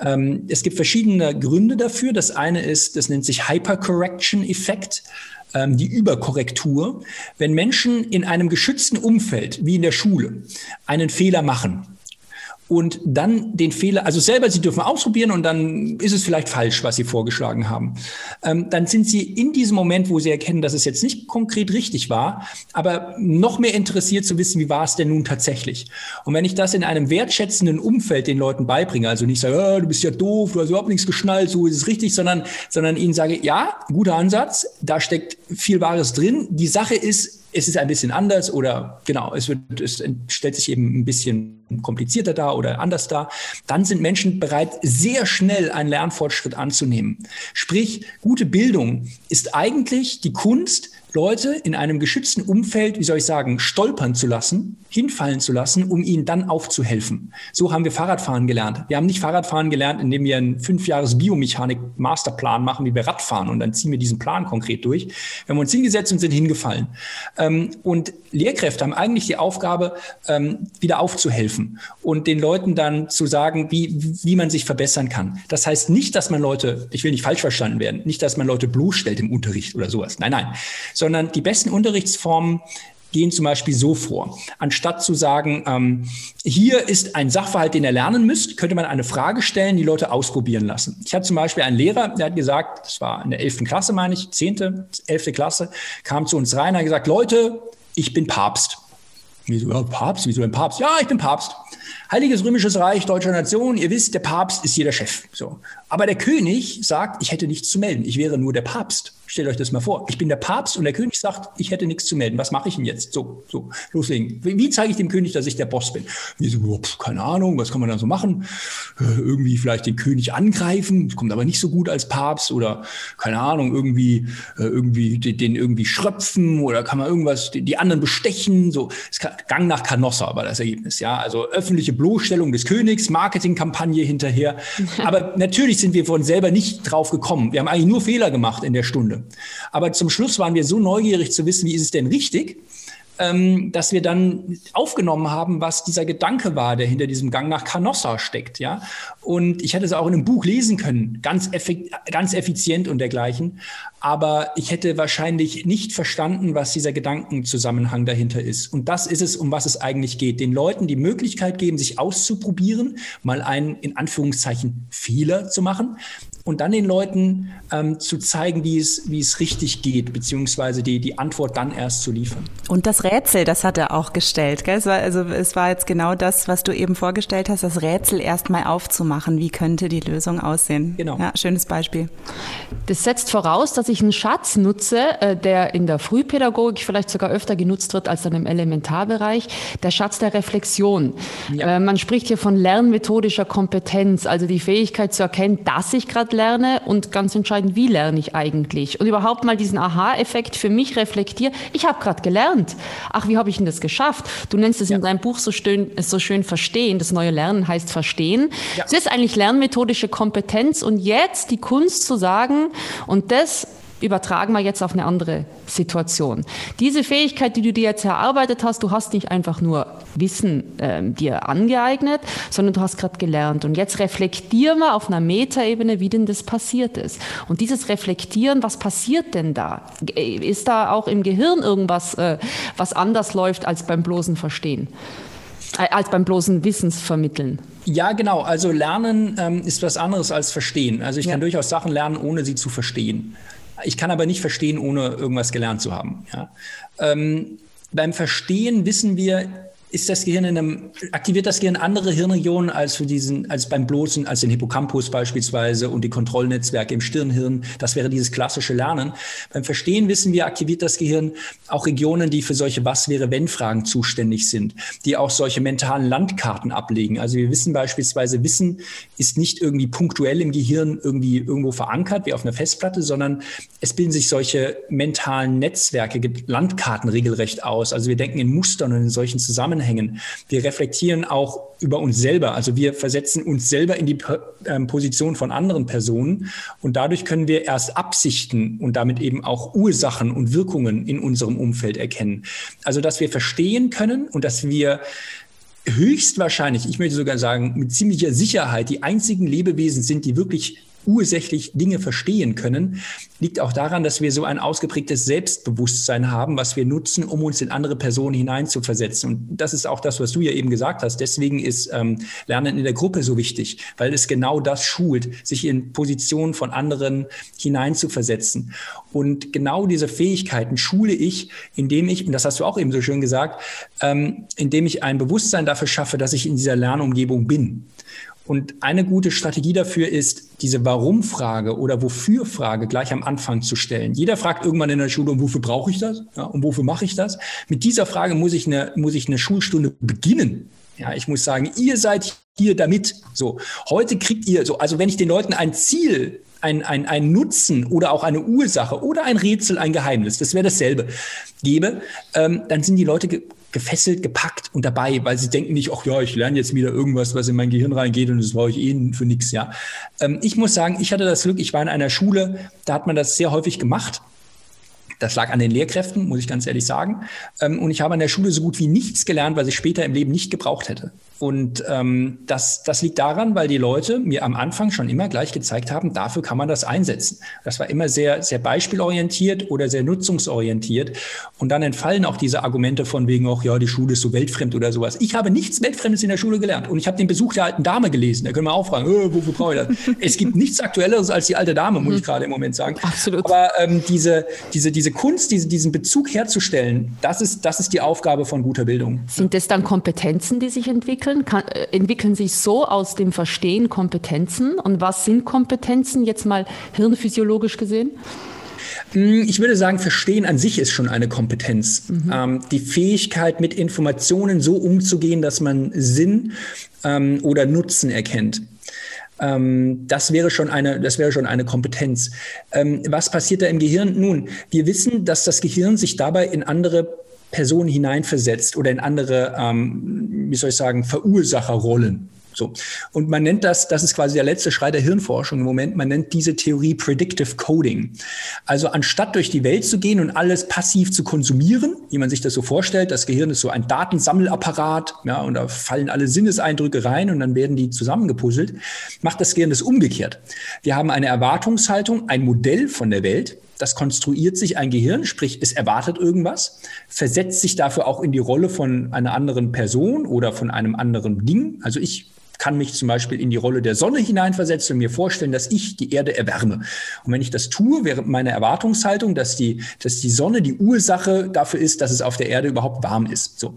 [0.00, 2.12] Ähm, es gibt verschiedene Gründe dafür.
[2.12, 5.04] Das eine ist, das nennt sich Hypercorrection-Effekt
[5.54, 7.02] ähm, die Überkorrektur.
[7.38, 10.42] Wenn Menschen in einem geschützten Umfeld, wie in der Schule,
[10.86, 11.86] einen Fehler machen,
[12.68, 16.82] und dann den Fehler, also selber, Sie dürfen ausprobieren und dann ist es vielleicht falsch,
[16.82, 17.94] was Sie vorgeschlagen haben.
[18.42, 21.72] Ähm, dann sind Sie in diesem Moment, wo Sie erkennen, dass es jetzt nicht konkret
[21.72, 25.86] richtig war, aber noch mehr interessiert zu wissen, wie war es denn nun tatsächlich.
[26.24, 29.80] Und wenn ich das in einem wertschätzenden Umfeld den Leuten beibringe, also nicht sage, oh,
[29.80, 32.96] du bist ja doof, du hast überhaupt nichts geschnallt, so ist es richtig, sondern, sondern
[32.96, 36.48] ihnen sage, ja, guter Ansatz, da steckt viel Wahres drin.
[36.50, 40.70] Die Sache ist, es ist ein bisschen anders oder genau, es, wird, es stellt sich
[40.70, 43.30] eben ein bisschen komplizierter dar oder anders dar,
[43.66, 47.26] dann sind Menschen bereit, sehr schnell einen Lernfortschritt anzunehmen.
[47.52, 53.24] Sprich, gute Bildung ist eigentlich die Kunst, Leute in einem geschützten Umfeld, wie soll ich
[53.24, 57.32] sagen, stolpern zu lassen, hinfallen zu lassen, um ihnen dann aufzuhelfen.
[57.52, 58.82] So haben wir Fahrradfahren gelernt.
[58.88, 63.60] Wir haben nicht Fahrradfahren gelernt, indem wir einen fünfjahres Biomechanik-Masterplan machen, wie wir Radfahren und
[63.60, 65.06] dann ziehen wir diesen Plan konkret durch.
[65.06, 66.88] Wir haben uns hingesetzt und sind hingefallen.
[67.38, 69.94] Ähm, und Lehrkräfte haben eigentlich die Aufgabe,
[70.26, 75.40] ähm, wieder aufzuhelfen und den Leuten dann zu sagen, wie, wie man sich verbessern kann.
[75.46, 78.48] Das heißt nicht, dass man Leute, ich will nicht falsch verstanden werden, nicht, dass man
[78.48, 80.18] Leute bloßstellt im Unterricht oder sowas.
[80.18, 80.48] Nein, nein
[81.04, 82.62] sondern die besten Unterrichtsformen
[83.12, 84.38] gehen zum Beispiel so vor.
[84.58, 86.08] Anstatt zu sagen, ähm,
[86.44, 90.10] hier ist ein Sachverhalt, den ihr lernen müsst, könnte man eine Frage stellen, die Leute
[90.10, 90.98] ausprobieren lassen.
[91.04, 93.64] Ich hatte zum Beispiel einen Lehrer, der hat gesagt, das war in der 11.
[93.64, 95.32] Klasse, meine ich, 10., 11.
[95.32, 95.70] Klasse,
[96.04, 97.60] kam zu uns rein, hat gesagt, Leute,
[97.94, 98.78] ich bin Papst.
[99.46, 100.26] Wieso, ja, Papst?
[100.26, 100.80] Wieso ein Papst?
[100.80, 101.54] Ja, ich bin Papst.
[102.14, 105.24] Heiliges Römisches Reich deutscher Nation, ihr wisst, der Papst ist hier der Chef.
[105.32, 105.58] So.
[105.88, 109.14] Aber der König sagt, ich hätte nichts zu melden, ich wäre nur der Papst.
[109.26, 110.06] Stellt euch das mal vor.
[110.08, 112.36] Ich bin der Papst und der König sagt, ich hätte nichts zu melden.
[112.38, 113.12] Was mache ich denn jetzt?
[113.12, 114.38] So, so, loslegen.
[114.44, 116.04] Wie, wie zeige ich dem König, dass ich der Boss bin?
[116.38, 118.46] Wie so, oh, pf, keine Ahnung, was kann man da so machen?
[119.00, 122.84] Äh, irgendwie vielleicht den König angreifen, kommt aber nicht so gut als Papst oder
[123.16, 124.26] keine Ahnung, irgendwie,
[124.58, 128.70] äh, irgendwie den, den, irgendwie schröpfen oder kann man irgendwas, die, die anderen bestechen.
[128.72, 128.90] So,
[129.48, 131.00] Gang nach Canossa war das Ergebnis.
[131.00, 134.58] Ja, also öffentliche Bloßstellung des Königs, Marketingkampagne hinterher.
[134.98, 137.52] aber natürlich sind wir von selber nicht drauf gekommen.
[137.52, 139.22] Wir haben eigentlich nur Fehler gemacht in der Stunde.
[139.72, 142.58] Aber zum Schluss waren wir so neugierig zu wissen, wie ist es denn richtig,
[143.18, 147.64] ähm, dass wir dann aufgenommen haben, was dieser Gedanke war, der hinter diesem Gang nach
[147.64, 148.82] Canossa steckt, ja.
[149.20, 151.50] Und ich hätte es auch in einem Buch lesen können, ganz,
[152.10, 153.60] ganz effizient und dergleichen.
[154.00, 158.72] Aber ich hätte wahrscheinlich nicht verstanden, was dieser Gedankenzusammenhang dahinter ist.
[158.72, 160.40] Und das ist es, um was es eigentlich geht.
[160.40, 165.96] Den Leuten die Möglichkeit geben, sich auszuprobieren, mal einen in Anführungszeichen Fehler zu machen,
[166.46, 171.00] und dann den Leuten ähm, zu zeigen, wie es, wie es richtig geht, beziehungsweise die,
[171.00, 172.44] die Antwort dann erst zu liefern.
[172.68, 174.62] Und das Rätsel, das hat er auch gestellt.
[174.62, 174.76] Gell?
[174.76, 178.20] Es, war, also, es war jetzt genau das, was du eben vorgestellt hast, das Rätsel
[178.20, 179.38] erst mal aufzumachen.
[179.38, 180.94] Wie könnte die Lösung aussehen?
[180.98, 181.16] Genau.
[181.18, 182.10] Ja, schönes Beispiel.
[182.86, 187.30] Das setzt voraus, dass ich einen Schatz nutze, äh, der in der Frühpädagogik vielleicht sogar
[187.30, 189.48] öfter genutzt wird als dann im Elementarbereich,
[189.82, 191.14] der Schatz der Reflexion.
[191.54, 191.76] Ja.
[191.76, 196.33] Äh, man spricht hier von lernmethodischer Kompetenz, also die Fähigkeit zu erkennen, dass ich gerade
[196.34, 199.00] lerne und ganz entscheidend, wie lerne ich eigentlich?
[199.00, 201.52] Und überhaupt mal diesen Aha-Effekt für mich reflektiere.
[201.72, 202.76] Ich habe gerade gelernt.
[203.10, 204.26] Ach, wie habe ich denn das geschafft?
[204.50, 204.96] Du nennst es ja.
[204.96, 206.98] in deinem Buch so schön, so schön Verstehen.
[206.98, 208.50] Das neue Lernen heißt Verstehen.
[208.76, 208.84] Ja.
[208.84, 212.68] Es ist eigentlich lernmethodische Kompetenz und jetzt die Kunst zu sagen,
[213.06, 213.66] und das
[214.04, 216.44] übertragen wir jetzt auf eine andere Situation.
[216.78, 221.02] Diese Fähigkeit, die du dir jetzt erarbeitet hast, du hast nicht einfach nur Wissen äh,
[221.02, 223.64] dir angeeignet, sondern du hast gerade gelernt.
[223.64, 227.20] Und jetzt reflektieren wir auf einer Metaebene, wie denn das passiert ist.
[227.48, 229.82] Und dieses Reflektieren, was passiert denn da?
[230.14, 232.38] Ist da auch im Gehirn irgendwas, äh,
[232.76, 234.88] was anders läuft als beim bloßen Verstehen?
[235.78, 237.58] Äh, als beim bloßen Wissensvermitteln.
[237.84, 238.42] Ja, genau.
[238.42, 241.02] Also Lernen ähm, ist was anderes als Verstehen.
[241.02, 241.32] Also ich ja.
[241.32, 243.36] kann durchaus Sachen lernen, ohne sie zu verstehen.
[243.82, 246.26] Ich kann aber nicht verstehen, ohne irgendwas gelernt zu haben.
[246.32, 246.50] Ja.
[246.98, 247.58] Ähm,
[247.92, 249.48] beim Verstehen wissen wir,
[249.94, 253.86] ist das Gehirn in einem, aktiviert das Gehirn andere Hirnregionen als für diesen, als beim
[253.86, 257.64] bloßen, als den Hippocampus beispielsweise und die Kontrollnetzwerke im Stirnhirn.
[257.78, 259.12] Das wäre dieses klassische Lernen.
[259.52, 261.32] Beim Verstehen wissen wir, aktiviert das Gehirn
[261.68, 266.08] auch Regionen, die für solche Was wäre wenn Fragen zuständig sind, die auch solche mentalen
[266.08, 267.20] Landkarten ablegen.
[267.20, 268.80] Also wir wissen beispielsweise, Wissen
[269.16, 273.42] ist nicht irgendwie punktuell im Gehirn irgendwie irgendwo verankert, wie auf einer Festplatte, sondern
[273.80, 277.92] es bilden sich solche mentalen Netzwerke, Landkarten regelrecht aus.
[277.92, 280.20] Also wir denken in Mustern und in solchen Zusammenhängen Zusammenhängen.
[280.48, 282.54] Wir reflektieren auch über uns selber.
[282.54, 284.18] Also wir versetzen uns selber in die
[284.66, 289.74] ähm, Position von anderen Personen und dadurch können wir erst Absichten und damit eben auch
[289.74, 292.44] Ursachen und Wirkungen in unserem Umfeld erkennen.
[292.84, 295.00] Also dass wir verstehen können und dass wir
[295.86, 301.72] höchstwahrscheinlich, ich möchte sogar sagen, mit ziemlicher Sicherheit die einzigen Lebewesen sind, die wirklich ursächlich
[301.74, 303.00] Dinge verstehen können,
[303.40, 307.60] liegt auch daran, dass wir so ein ausgeprägtes Selbstbewusstsein haben, was wir nutzen, um uns
[307.60, 309.30] in andere Personen hineinzuversetzen.
[309.30, 311.18] Und das ist auch das, was du ja eben gesagt hast.
[311.18, 315.66] Deswegen ist ähm, Lernen in der Gruppe so wichtig, weil es genau das schult, sich
[315.66, 317.26] in Positionen von anderen
[317.58, 318.72] hineinzuversetzen.
[319.12, 323.00] Und genau diese Fähigkeiten schule ich, indem ich, und das hast du auch eben so
[323.00, 323.62] schön gesagt,
[324.00, 327.86] ähm, indem ich ein Bewusstsein dafür schaffe, dass ich in dieser Lernumgebung bin.
[328.46, 334.12] Und eine gute Strategie dafür ist, diese Warum-Frage oder Wofür-Frage gleich am Anfang zu stellen.
[334.12, 336.22] Jeder fragt irgendwann in der Schule, und wofür brauche ich das?
[336.36, 337.38] Ja, und wofür mache ich das?
[337.68, 340.68] Mit dieser Frage muss ich eine, muss ich eine Schulstunde beginnen.
[340.98, 343.16] Ja, ich muss sagen, ihr seid hier damit.
[343.32, 347.30] So, heute kriegt ihr so, also wenn ich den Leuten ein Ziel ein, ein, ein
[347.30, 351.06] Nutzen oder auch eine Ursache oder ein Rätsel, ein Geheimnis, das wäre dasselbe,
[351.62, 352.00] gebe,
[352.34, 356.20] ähm, dann sind die Leute gefesselt, gepackt und dabei, weil sie denken nicht, ach ja,
[356.22, 359.12] ich lerne jetzt wieder irgendwas, was in mein Gehirn reingeht und das brauche ich eh
[359.12, 359.72] für nichts, ja.
[360.20, 363.06] Ähm, ich muss sagen, ich hatte das Glück, ich war in einer Schule, da hat
[363.06, 364.22] man das sehr häufig gemacht.
[365.18, 367.22] Das lag an den Lehrkräften, muss ich ganz ehrlich sagen.
[367.60, 370.04] Ähm, und ich habe an der Schule so gut wie nichts gelernt, was ich später
[370.04, 371.12] im Leben nicht gebraucht hätte.
[371.40, 375.52] Und ähm, das, das liegt daran, weil die Leute mir am Anfang schon immer gleich
[375.52, 377.38] gezeigt haben, dafür kann man das einsetzen.
[377.64, 381.16] Das war immer sehr, sehr beispielorientiert oder sehr nutzungsorientiert.
[381.58, 384.74] Und dann entfallen auch diese Argumente von wegen, auch ja, die Schule ist so weltfremd
[384.74, 385.16] oder sowas.
[385.20, 386.88] Ich habe nichts Weltfremdes in der Schule gelernt.
[386.88, 388.44] Und ich habe den Besuch der alten Dame gelesen.
[388.44, 390.16] Da können wir auch fragen, äh, wofür brauche ich das?
[390.20, 392.26] es gibt nichts Aktuelleres als die alte Dame, muss ich mhm.
[392.26, 392.96] gerade im Moment sagen.
[393.02, 393.44] Absolut.
[393.44, 398.00] Aber ähm, diese, diese, diese Kunst, diese, diesen Bezug herzustellen, das ist, das ist die
[398.00, 399.20] Aufgabe von guter Bildung.
[399.26, 401.23] Sind das dann Kompetenzen, die sich entwickeln?
[401.24, 401.44] Entwickeln?
[401.44, 404.78] Kann, äh, entwickeln sich so aus dem Verstehen Kompetenzen?
[404.78, 408.12] Und was sind Kompetenzen jetzt mal hirnphysiologisch gesehen?
[409.12, 412.04] Hm, ich würde sagen, Verstehen an sich ist schon eine Kompetenz.
[412.08, 412.30] Mhm.
[412.32, 416.52] Ähm, die Fähigkeit, mit Informationen so umzugehen, dass man Sinn
[417.02, 418.62] ähm, oder Nutzen erkennt.
[419.40, 422.30] Ähm, das wäre schon eine, das wäre schon eine Kompetenz.
[422.72, 424.20] Ähm, was passiert da im Gehirn?
[424.20, 427.23] Nun, wir wissen, dass das Gehirn sich dabei in andere
[427.54, 432.28] Person hineinversetzt oder in andere, ähm, wie soll ich sagen, Verursacherrollen.
[432.56, 432.72] So.
[433.12, 436.08] Und man nennt das, das ist quasi der letzte Schrei der Hirnforschung im Moment, man
[436.08, 438.12] nennt diese Theorie Predictive Coding.
[438.66, 442.40] Also anstatt durch die Welt zu gehen und alles passiv zu konsumieren, wie man sich
[442.40, 447.04] das so vorstellt, das Gehirn ist so ein Datensammelapparat, ja, und da fallen alle Sinneseindrücke
[447.04, 448.74] rein und dann werden die zusammengepuzzelt,
[449.22, 450.40] macht das Gehirn das umgekehrt.
[450.82, 455.58] Wir haben eine Erwartungshaltung, ein Modell von der Welt, das konstruiert sich ein Gehirn, sprich
[455.62, 460.52] es erwartet irgendwas, versetzt sich dafür auch in die Rolle von einer anderen Person oder
[460.52, 461.80] von einem anderen Ding.
[461.82, 465.52] Also ich kann mich zum Beispiel in die Rolle der Sonne hineinversetzen und mir vorstellen,
[465.52, 466.80] dass ich die Erde erwärme.
[467.24, 471.50] Und wenn ich das tue, wäre meine Erwartungshaltung, dass die, dass die Sonne die Ursache
[471.50, 473.58] dafür ist, dass es auf der Erde überhaupt warm ist.
[473.58, 473.74] So.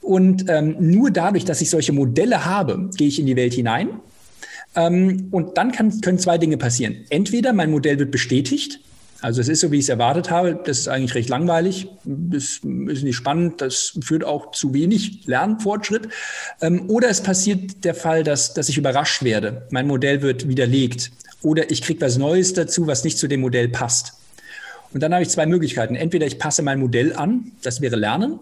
[0.00, 4.00] Und ähm, nur dadurch, dass ich solche Modelle habe, gehe ich in die Welt hinein.
[4.74, 7.04] Ähm, und dann kann, können zwei Dinge passieren.
[7.10, 8.80] Entweder mein Modell wird bestätigt,
[9.24, 10.60] also es ist so, wie ich es erwartet habe.
[10.66, 11.88] Das ist eigentlich recht langweilig.
[12.04, 13.62] Das ist nicht spannend.
[13.62, 16.10] Das führt auch zu wenig Lernfortschritt.
[16.60, 19.66] Ähm, oder es passiert der Fall, dass, dass ich überrascht werde.
[19.70, 21.10] Mein Modell wird widerlegt.
[21.40, 24.12] Oder ich kriege was Neues dazu, was nicht zu dem Modell passt.
[24.92, 25.94] Und dann habe ich zwei Möglichkeiten.
[25.94, 28.40] Entweder ich passe mein Modell an, das wäre Lernen,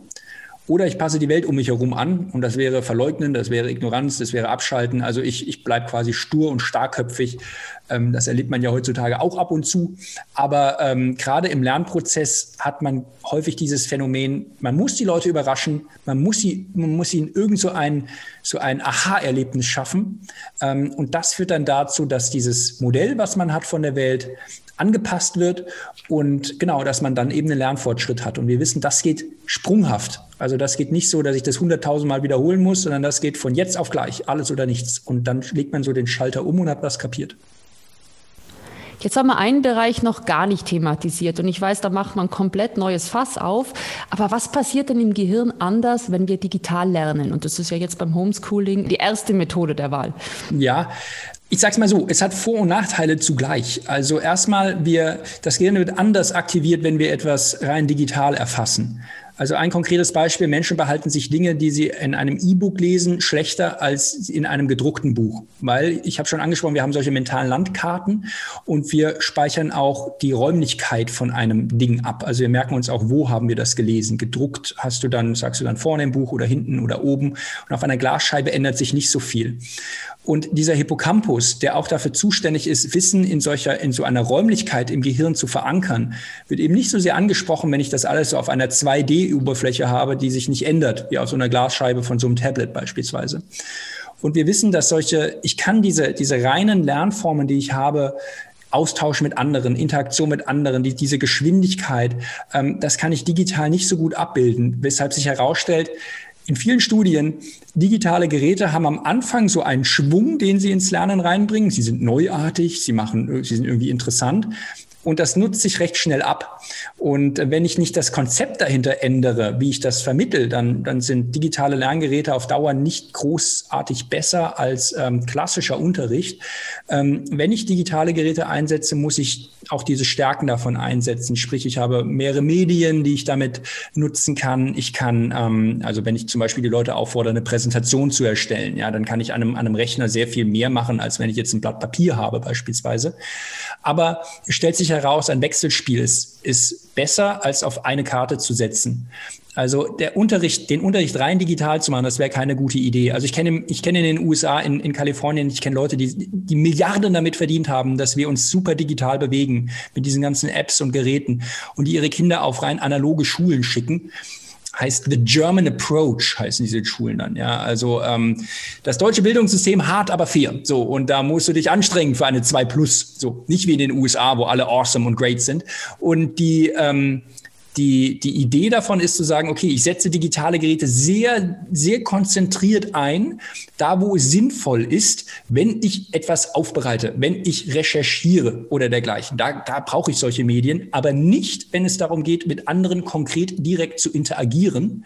[0.68, 3.68] oder ich passe die Welt um mich herum an und das wäre Verleugnen, das wäre
[3.68, 5.02] Ignoranz, das wäre Abschalten.
[5.02, 7.38] Also ich, ich bleibe quasi stur und starkköpfig.
[7.90, 9.96] Ähm, das erlebt man ja heutzutage auch ab und zu.
[10.34, 15.86] Aber ähm, gerade im Lernprozess hat man häufig dieses Phänomen, man muss die Leute überraschen,
[16.06, 18.08] man muss, sie, man muss ihnen irgend so ein,
[18.42, 20.20] so ein Aha-Erlebnis schaffen.
[20.60, 24.30] Ähm, und das führt dann dazu, dass dieses Modell, was man hat von der Welt,
[24.83, 25.64] angepasst wird
[26.09, 28.37] und genau, dass man dann eben einen Lernfortschritt hat.
[28.37, 30.20] Und wir wissen, das geht sprunghaft.
[30.39, 33.39] Also das geht nicht so, dass ich das hunderttausend Mal wiederholen muss, sondern das geht
[33.39, 34.99] von jetzt auf gleich, alles oder nichts.
[34.99, 37.37] Und dann legt man so den Schalter um und hat was kapiert.
[39.03, 42.30] Jetzt haben wir einen Bereich noch gar nicht thematisiert und ich weiß, da macht man
[42.30, 43.72] komplett neues Fass auf.
[44.11, 47.33] Aber was passiert denn im Gehirn anders, wenn wir digital lernen?
[47.33, 50.14] Und das ist ja jetzt beim Homeschooling die erste Methode der Wahl.
[50.57, 50.89] Ja,
[51.53, 53.82] ich sage es mal so, es hat Vor- und Nachteile zugleich.
[53.84, 59.03] Also erstmal, wir, das Gehirn wird anders aktiviert, wenn wir etwas rein digital erfassen.
[59.36, 63.82] Also ein konkretes Beispiel, Menschen behalten sich Dinge, die sie in einem E-Book lesen, schlechter
[63.82, 65.44] als in einem gedruckten Buch.
[65.61, 68.26] Weil, ich habe schon angesprochen, wir haben solche mentalen Landkarten
[68.64, 72.24] und wir speichern auch die Räumlichkeit von einem Ding ab.
[72.26, 74.16] Also wir merken uns auch, wo haben wir das gelesen.
[74.16, 77.30] Gedruckt hast du dann, sagst du dann vorne im Buch oder hinten oder oben.
[77.30, 79.59] Und auf einer Glasscheibe ändert sich nicht so viel.
[80.24, 84.90] Und dieser Hippocampus, der auch dafür zuständig ist, Wissen in solcher, in so einer Räumlichkeit
[84.92, 86.14] im Gehirn zu verankern,
[86.46, 90.16] wird eben nicht so sehr angesprochen, wenn ich das alles so auf einer 2D-Oberfläche habe,
[90.16, 93.42] die sich nicht ändert, wie auf so einer Glasscheibe von so einem Tablet beispielsweise.
[94.20, 98.16] Und wir wissen, dass solche, ich kann diese, diese reinen Lernformen, die ich habe,
[98.70, 102.16] Austausch mit anderen, Interaktion mit anderen, die, diese Geschwindigkeit,
[102.54, 105.90] ähm, das kann ich digital nicht so gut abbilden, weshalb sich herausstellt,
[106.47, 107.34] in vielen Studien,
[107.74, 111.70] digitale Geräte haben am Anfang so einen Schwung, den sie ins Lernen reinbringen.
[111.70, 114.49] Sie sind neuartig, sie machen, sie sind irgendwie interessant.
[115.05, 116.61] Und das nutzt sich recht schnell ab.
[116.98, 121.34] Und wenn ich nicht das Konzept dahinter ändere, wie ich das vermittel, dann, dann sind
[121.34, 126.40] digitale Lerngeräte auf Dauer nicht großartig besser als ähm, klassischer Unterricht.
[126.88, 131.36] Ähm, wenn ich digitale Geräte einsetze, muss ich auch diese Stärken davon einsetzen.
[131.36, 133.62] Sprich, ich habe mehrere Medien, die ich damit
[133.94, 134.74] nutzen kann.
[134.76, 138.76] Ich kann, ähm, also wenn ich zum Beispiel die Leute auffordere, eine Präsentation zu erstellen,
[138.76, 141.30] ja, dann kann ich an einem, an einem Rechner sehr viel mehr machen, als wenn
[141.30, 143.14] ich jetzt ein Blatt Papier habe beispielsweise.
[143.83, 148.55] Aber es stellt sich heraus, ein Wechselspiel ist, ist besser, als auf eine Karte zu
[148.55, 149.09] setzen.
[149.55, 153.12] Also der Unterricht, den Unterricht rein digital zu machen, das wäre keine gute Idee.
[153.12, 156.14] Also ich kenne, ich kenne in den USA, in, in Kalifornien, ich kenne Leute, die,
[156.16, 160.80] die Milliarden damit verdient haben, dass wir uns super digital bewegen mit diesen ganzen Apps
[160.80, 161.43] und Geräten
[161.76, 164.11] und die ihre Kinder auf rein analoge Schulen schicken
[164.78, 167.36] heißt The German Approach, heißen diese Schulen dann.
[167.36, 168.46] Ja, also ähm,
[168.82, 170.54] das deutsche Bildungssystem hart, aber fair.
[170.62, 173.14] So und da musst du dich anstrengen für eine 2 Plus.
[173.18, 175.64] So nicht wie in den USA, wo alle awesome und great sind.
[175.98, 177.22] Und die ähm,
[177.76, 182.94] die, die Idee davon ist zu sagen, okay, ich setze digitale Geräte sehr, sehr konzentriert
[182.94, 183.40] ein,
[183.78, 189.38] da wo es sinnvoll ist, wenn ich etwas aufbereite, wenn ich recherchiere oder dergleichen.
[189.38, 193.66] Da, da brauche ich solche Medien, aber nicht, wenn es darum geht, mit anderen konkret
[193.66, 195.04] direkt zu interagieren.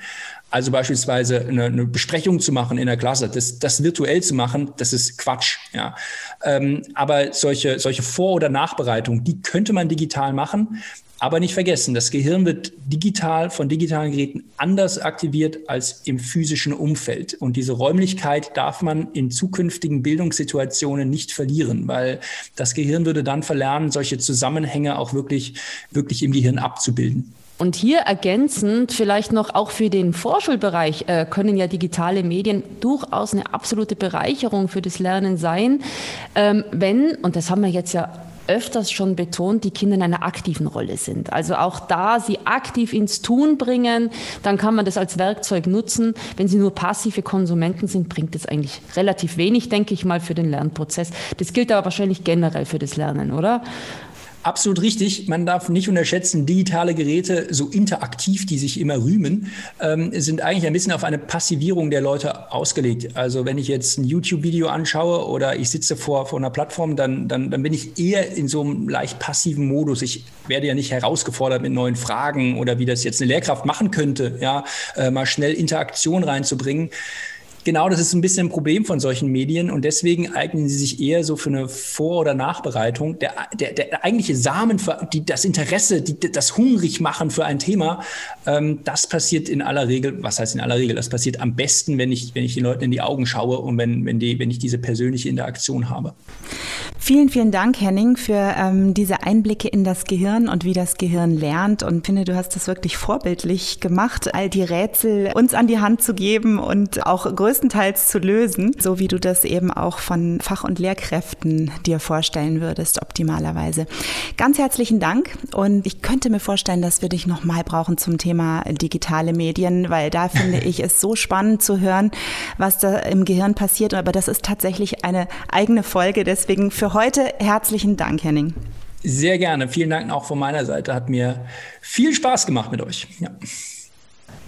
[0.50, 4.72] Also beispielsweise eine, eine Besprechung zu machen in der Klasse, das, das virtuell zu machen,
[4.76, 5.58] das ist Quatsch.
[5.72, 5.96] Ja.
[6.44, 10.82] Ähm, aber solche, solche Vor- oder Nachbereitung, die könnte man digital machen.
[11.18, 16.74] Aber nicht vergessen, das Gehirn wird digital von digitalen Geräten anders aktiviert als im physischen
[16.74, 17.34] Umfeld.
[17.34, 22.20] Und diese Räumlichkeit darf man in zukünftigen Bildungssituationen nicht verlieren, weil
[22.54, 25.54] das Gehirn würde dann verlernen, solche Zusammenhänge auch wirklich,
[25.90, 27.32] wirklich im Gehirn abzubilden.
[27.58, 33.32] Und hier ergänzend, vielleicht noch auch für den Vorschulbereich, äh, können ja digitale Medien durchaus
[33.32, 35.80] eine absolute Bereicherung für das Lernen sein,
[36.34, 38.12] ähm, wenn, und das haben wir jetzt ja
[38.48, 41.32] öfters schon betont, die Kinder in einer aktiven Rolle sind.
[41.32, 44.10] Also auch da sie aktiv ins Tun bringen,
[44.42, 46.14] dann kann man das als Werkzeug nutzen.
[46.36, 50.34] Wenn sie nur passive Konsumenten sind, bringt es eigentlich relativ wenig, denke ich mal, für
[50.34, 51.10] den Lernprozess.
[51.36, 53.62] Das gilt aber wahrscheinlich generell für das Lernen, oder?
[54.46, 55.26] Absolut richtig.
[55.26, 60.68] Man darf nicht unterschätzen, digitale Geräte, so interaktiv, die sich immer rühmen, ähm, sind eigentlich
[60.68, 63.16] ein bisschen auf eine Passivierung der Leute ausgelegt.
[63.16, 67.26] Also wenn ich jetzt ein YouTube-Video anschaue oder ich sitze vor, vor einer Plattform, dann,
[67.26, 70.00] dann, dann bin ich eher in so einem leicht passiven Modus.
[70.02, 73.90] Ich werde ja nicht herausgefordert mit neuen Fragen oder wie das jetzt eine Lehrkraft machen
[73.90, 74.62] könnte, ja,
[74.94, 76.90] äh, mal schnell Interaktion reinzubringen
[77.66, 81.00] genau das ist ein bisschen ein Problem von solchen Medien und deswegen eignen sie sich
[81.00, 83.18] eher so für eine Vor- oder Nachbereitung.
[83.18, 88.02] Der, der, der eigentliche Samen für die, das Interesse, die, das Hungrigmachen für ein Thema,
[88.46, 91.98] ähm, das passiert in aller Regel, was heißt in aller Regel, das passiert am besten,
[91.98, 94.50] wenn ich, wenn ich den Leuten in die Augen schaue und wenn, wenn, die, wenn
[94.50, 96.14] ich diese persönliche Interaktion habe.
[96.98, 101.38] Vielen, vielen Dank, Henning, für ähm, diese Einblicke in das Gehirn und wie das Gehirn
[101.38, 101.84] lernt.
[101.84, 106.02] Und finde, du hast das wirklich vorbildlich gemacht, all die Rätsel uns an die Hand
[106.02, 110.64] zu geben und auch größtenteils zu lösen, so wie du das eben auch von Fach-
[110.64, 113.86] und Lehrkräften dir vorstellen würdest, optimalerweise.
[114.36, 115.30] Ganz herzlichen Dank.
[115.54, 120.10] Und ich könnte mir vorstellen, dass wir dich nochmal brauchen zum Thema digitale Medien, weil
[120.10, 122.10] da finde ich es so spannend zu hören,
[122.58, 123.94] was da im Gehirn passiert.
[123.94, 126.24] Aber das ist tatsächlich eine eigene Folge.
[126.24, 128.52] Deswegen für heute herzlichen Dank, Henning.
[129.02, 129.68] Sehr gerne.
[129.68, 130.92] Vielen Dank auch von meiner Seite.
[130.92, 131.46] Hat mir
[131.80, 133.06] viel Spaß gemacht mit euch.
[133.18, 133.30] Ja.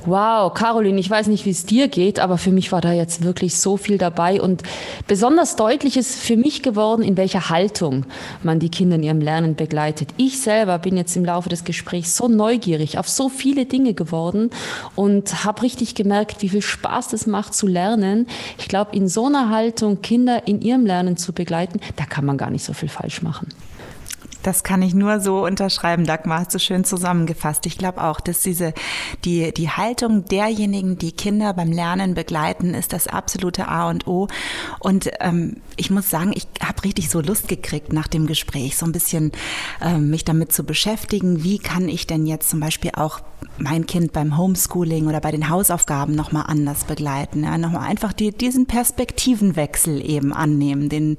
[0.06, 3.24] Wow, Caroline, ich weiß nicht, wie es dir geht, aber für mich war da jetzt
[3.24, 4.62] wirklich so viel dabei und
[5.08, 8.06] besonders deutlich ist für mich geworden, in welcher Haltung
[8.44, 10.10] man die Kinder in ihrem Lernen begleitet.
[10.16, 14.50] Ich selber bin jetzt im Laufe des Gesprächs so neugierig auf so viele Dinge geworden
[14.94, 18.28] und habe richtig gemerkt, wie viel Spaß das macht zu lernen.
[18.56, 22.38] Ich glaube, in so einer Haltung Kinder in ihrem Lernen zu begleiten, da kann man
[22.38, 23.48] gar nicht so viel falsch machen.
[24.42, 27.66] Das kann ich nur so unterschreiben, Dagmar, hast du schön zusammengefasst.
[27.66, 28.72] Ich glaube auch, dass diese,
[29.24, 34.28] die, die Haltung derjenigen, die Kinder beim Lernen begleiten, ist das absolute A und O.
[34.78, 38.86] Und ähm, ich muss sagen, ich habe richtig so Lust gekriegt nach dem Gespräch, so
[38.86, 39.32] ein bisschen
[39.82, 43.20] ähm, mich damit zu beschäftigen, wie kann ich denn jetzt zum Beispiel auch
[43.58, 47.44] mein Kind beim Homeschooling oder bei den Hausaufgaben nochmal anders begleiten.
[47.44, 51.16] Ja, nochmal einfach die, diesen Perspektivenwechsel eben annehmen, den,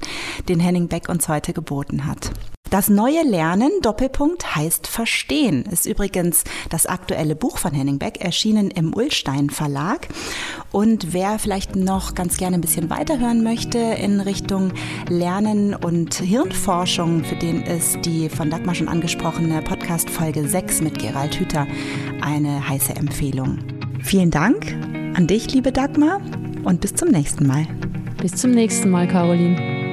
[0.48, 2.30] den Henning Beck uns heute geboten hat.
[2.70, 5.64] Das neue Lernen, Doppelpunkt, heißt Verstehen.
[5.64, 10.06] Ist übrigens das aktuelle Buch von Henning Beck, erschienen im Ullstein Verlag.
[10.72, 14.72] Und wer vielleicht noch ganz gerne ein bisschen weiterhören möchte in Richtung
[15.08, 20.98] Lernen und Hirnforschung, für den ist die von Dagmar schon angesprochene Podcast Folge 6 mit
[20.98, 21.66] Gerald Hüther
[22.20, 23.58] eine heiße Empfehlung.
[24.02, 24.76] Vielen Dank
[25.16, 26.20] an dich, liebe Dagmar,
[26.64, 27.66] und bis zum nächsten Mal.
[28.20, 29.89] Bis zum nächsten Mal, Caroline.